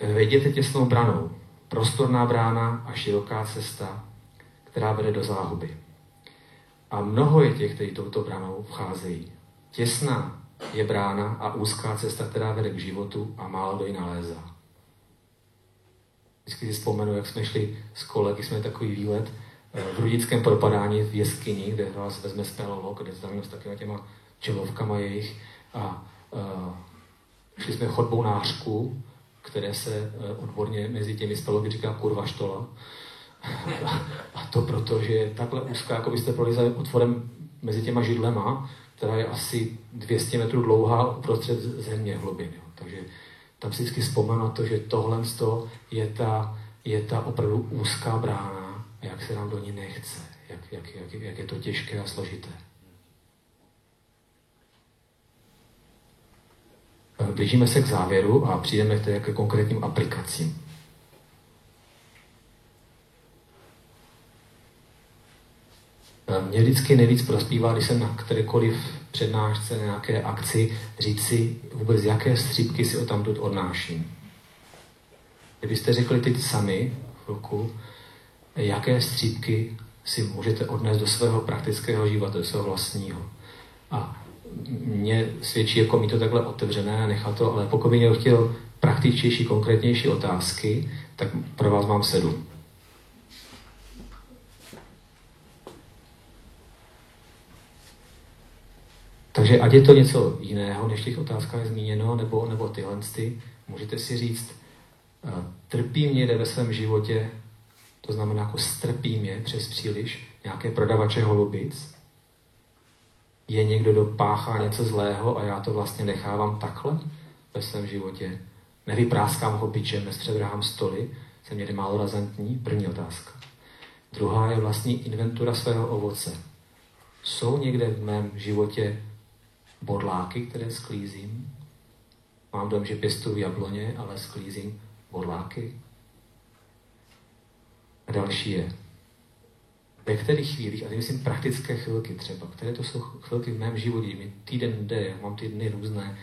[0.00, 1.30] Vejděte těsnou branou,
[1.68, 4.04] prostorná brána a široká cesta,
[4.64, 5.76] která vede do záhuby.
[6.90, 9.32] A mnoho je těch, kteří touto branou vcházejí.
[9.70, 14.54] Těsná je brána a úzká cesta, která vede k životu a málo kdo ji nalézá.
[16.44, 19.32] Vždycky si vzpomenu, jak jsme šli s kolegy, jsme takový výlet
[19.74, 24.06] eh, v rudickém propadání v jeskyni, kde vás vezme spelolog, kde znamená s takovými těma
[24.38, 25.36] čelovkama jejich
[25.74, 26.40] a uh,
[27.58, 29.02] šli jsme chodbou nářku,
[29.42, 32.66] které se uh, odborně mezi těmi spelology říká kurva štola.
[34.34, 37.30] a to proto, že je takhle úzká, jako byste prolizali otvorem
[37.62, 42.50] mezi těma židlema, která je asi 200 metrů dlouhá uprostřed země hlubin.
[42.56, 42.62] Jo.
[42.74, 42.96] Takže
[43.58, 45.22] tam si vždycky vzpomenu na to, že tohle
[45.90, 48.66] je ta, je ta opravdu úzká brána
[49.06, 52.48] jak se nám do ní nechce, jak, jak, jak, jak je to těžké a složité.
[57.34, 60.65] Blížíme se k závěru a přijdeme k konkrétním aplikacím.
[66.48, 68.76] Mě vždycky nejvíc prospívá, když jsem na kterékoliv
[69.10, 74.12] přednášce, nějaké akci, říct si vůbec, jaké střípky si o tamtud odnáším.
[75.60, 76.92] Kdybyste řekli teď sami,
[77.24, 77.72] chvilku,
[78.56, 83.20] jaké střípky si můžete odnést do svého praktického života, do svého vlastního.
[83.90, 84.22] A
[84.84, 89.44] mě svědčí, jako mi to takhle otevřené, nechat to, ale pokud by někdo chtěl praktičtější,
[89.44, 92.46] konkrétnější otázky, tak pro vás mám sedm.
[99.46, 103.42] Takže ať je to něco jiného, než v těch otázkách zmíněno, nebo, nebo tyhle, ty,
[103.68, 104.54] můžete si říct,
[105.24, 105.30] eh,
[105.68, 107.30] trpí mě jde ve svém životě,
[108.00, 111.94] to znamená, jako strpí mě přes příliš nějaké prodavače holubic,
[113.48, 116.98] je někdo, kdo páchá něco zlého a já to vlastně nechávám takhle
[117.54, 118.38] ve svém životě.
[118.86, 121.10] Nevypráskám ho bičem, nestřebrám stoly,
[121.44, 123.30] jsem někdy málo razantní, první otázka.
[124.12, 126.36] Druhá je vlastní inventura svého ovoce.
[127.22, 129.02] Jsou někde v mém životě
[129.86, 131.52] bodláky, které sklízím.
[132.52, 134.80] Mám dom, že pěstuju jabloně, ale sklízím
[135.10, 135.80] bodláky.
[138.06, 138.72] A další je,
[140.06, 144.16] ve kterých chvílích, a myslím praktické chvilky třeba, které to jsou chvilky v mém životě,
[144.16, 146.18] mi týden jde, mám ty dny různé,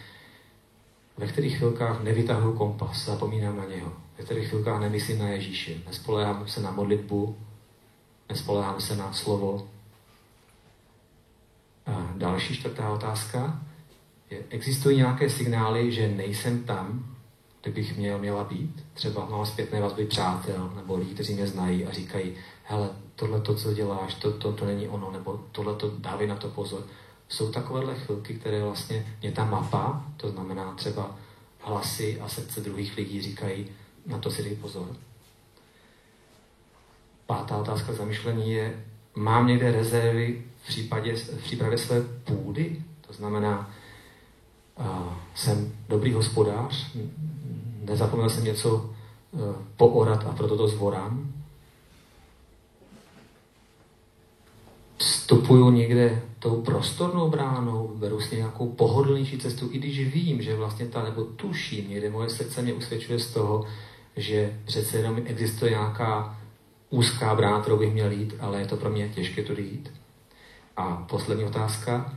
[1.18, 6.48] ve kterých chvilkách nevytahuji kompas, zapomínám na něho, ve kterých chvilkách nemyslím na Ježíše, nespoléhám
[6.48, 7.38] se na modlitbu,
[8.30, 9.68] nespoléhám se na slovo,
[11.86, 13.62] a další čtvrtá otázka
[14.30, 17.16] je, existují nějaké signály, že nejsem tam,
[17.62, 18.86] kde bych měl, měla být?
[18.94, 23.56] Třeba mám zpětné vazby přátel nebo lidí, kteří mě znají a říkají, hele, tohle to,
[23.56, 26.84] co děláš, to, to, to není ono, nebo tohle to, dávej na to pozor.
[27.30, 31.16] Jsou takovéhle chvilky, které vlastně mě ta mapa, to znamená třeba
[31.60, 33.68] hlasy a srdce druhých lidí říkají,
[34.06, 34.88] na to si dej pozor.
[37.26, 38.86] Pátá otázka zamyšlení je,
[39.16, 43.72] mám někde rezervy v, případě, v přípravě své půdy, to znamená,
[44.78, 46.92] a jsem dobrý hospodář,
[47.86, 48.90] nezapomněl jsem něco
[49.34, 49.38] e,
[49.78, 51.34] poorat a proto to zvorám.
[54.98, 60.86] Vstupuju někde tou prostornou bránou, beru si nějakou pohodlnější cestu, i když vím, že vlastně
[60.86, 63.66] ta, nebo tuším, někde moje srdce mě usvědčuje z toho,
[64.16, 66.40] že přece jenom existuje nějaká
[66.94, 69.94] úzká brána, kterou bych měl jít, ale je to pro mě těžké to jít.
[70.78, 72.14] A poslední otázka.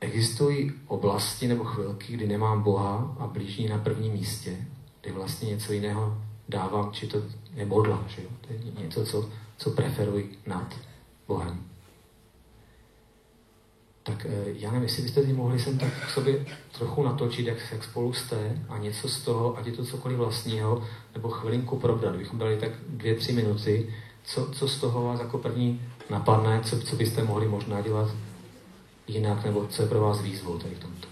[0.00, 4.56] Existují oblasti nebo chvilky, kdy nemám Boha a blížní na prvním místě,
[5.00, 7.22] kdy vlastně něco jiného dávám, či to
[7.54, 8.28] je modla, že jo?
[8.40, 10.74] To je něco, co, co preferuji nad
[11.28, 11.69] Bohem
[14.02, 16.46] tak eh, já nevím, jestli byste si mohli sem tak k sobě
[16.78, 20.82] trochu natočit, jak, jak spolu jste a něco z toho, ať je to cokoliv vlastního,
[21.14, 23.94] nebo chvilinku probrat, bychom dali tak dvě, tři minuty,
[24.24, 28.10] co, co z toho vás jako první napadne, co, co byste mohli možná dělat
[29.08, 31.08] jinak, nebo co je pro vás výzvou tady v tomto.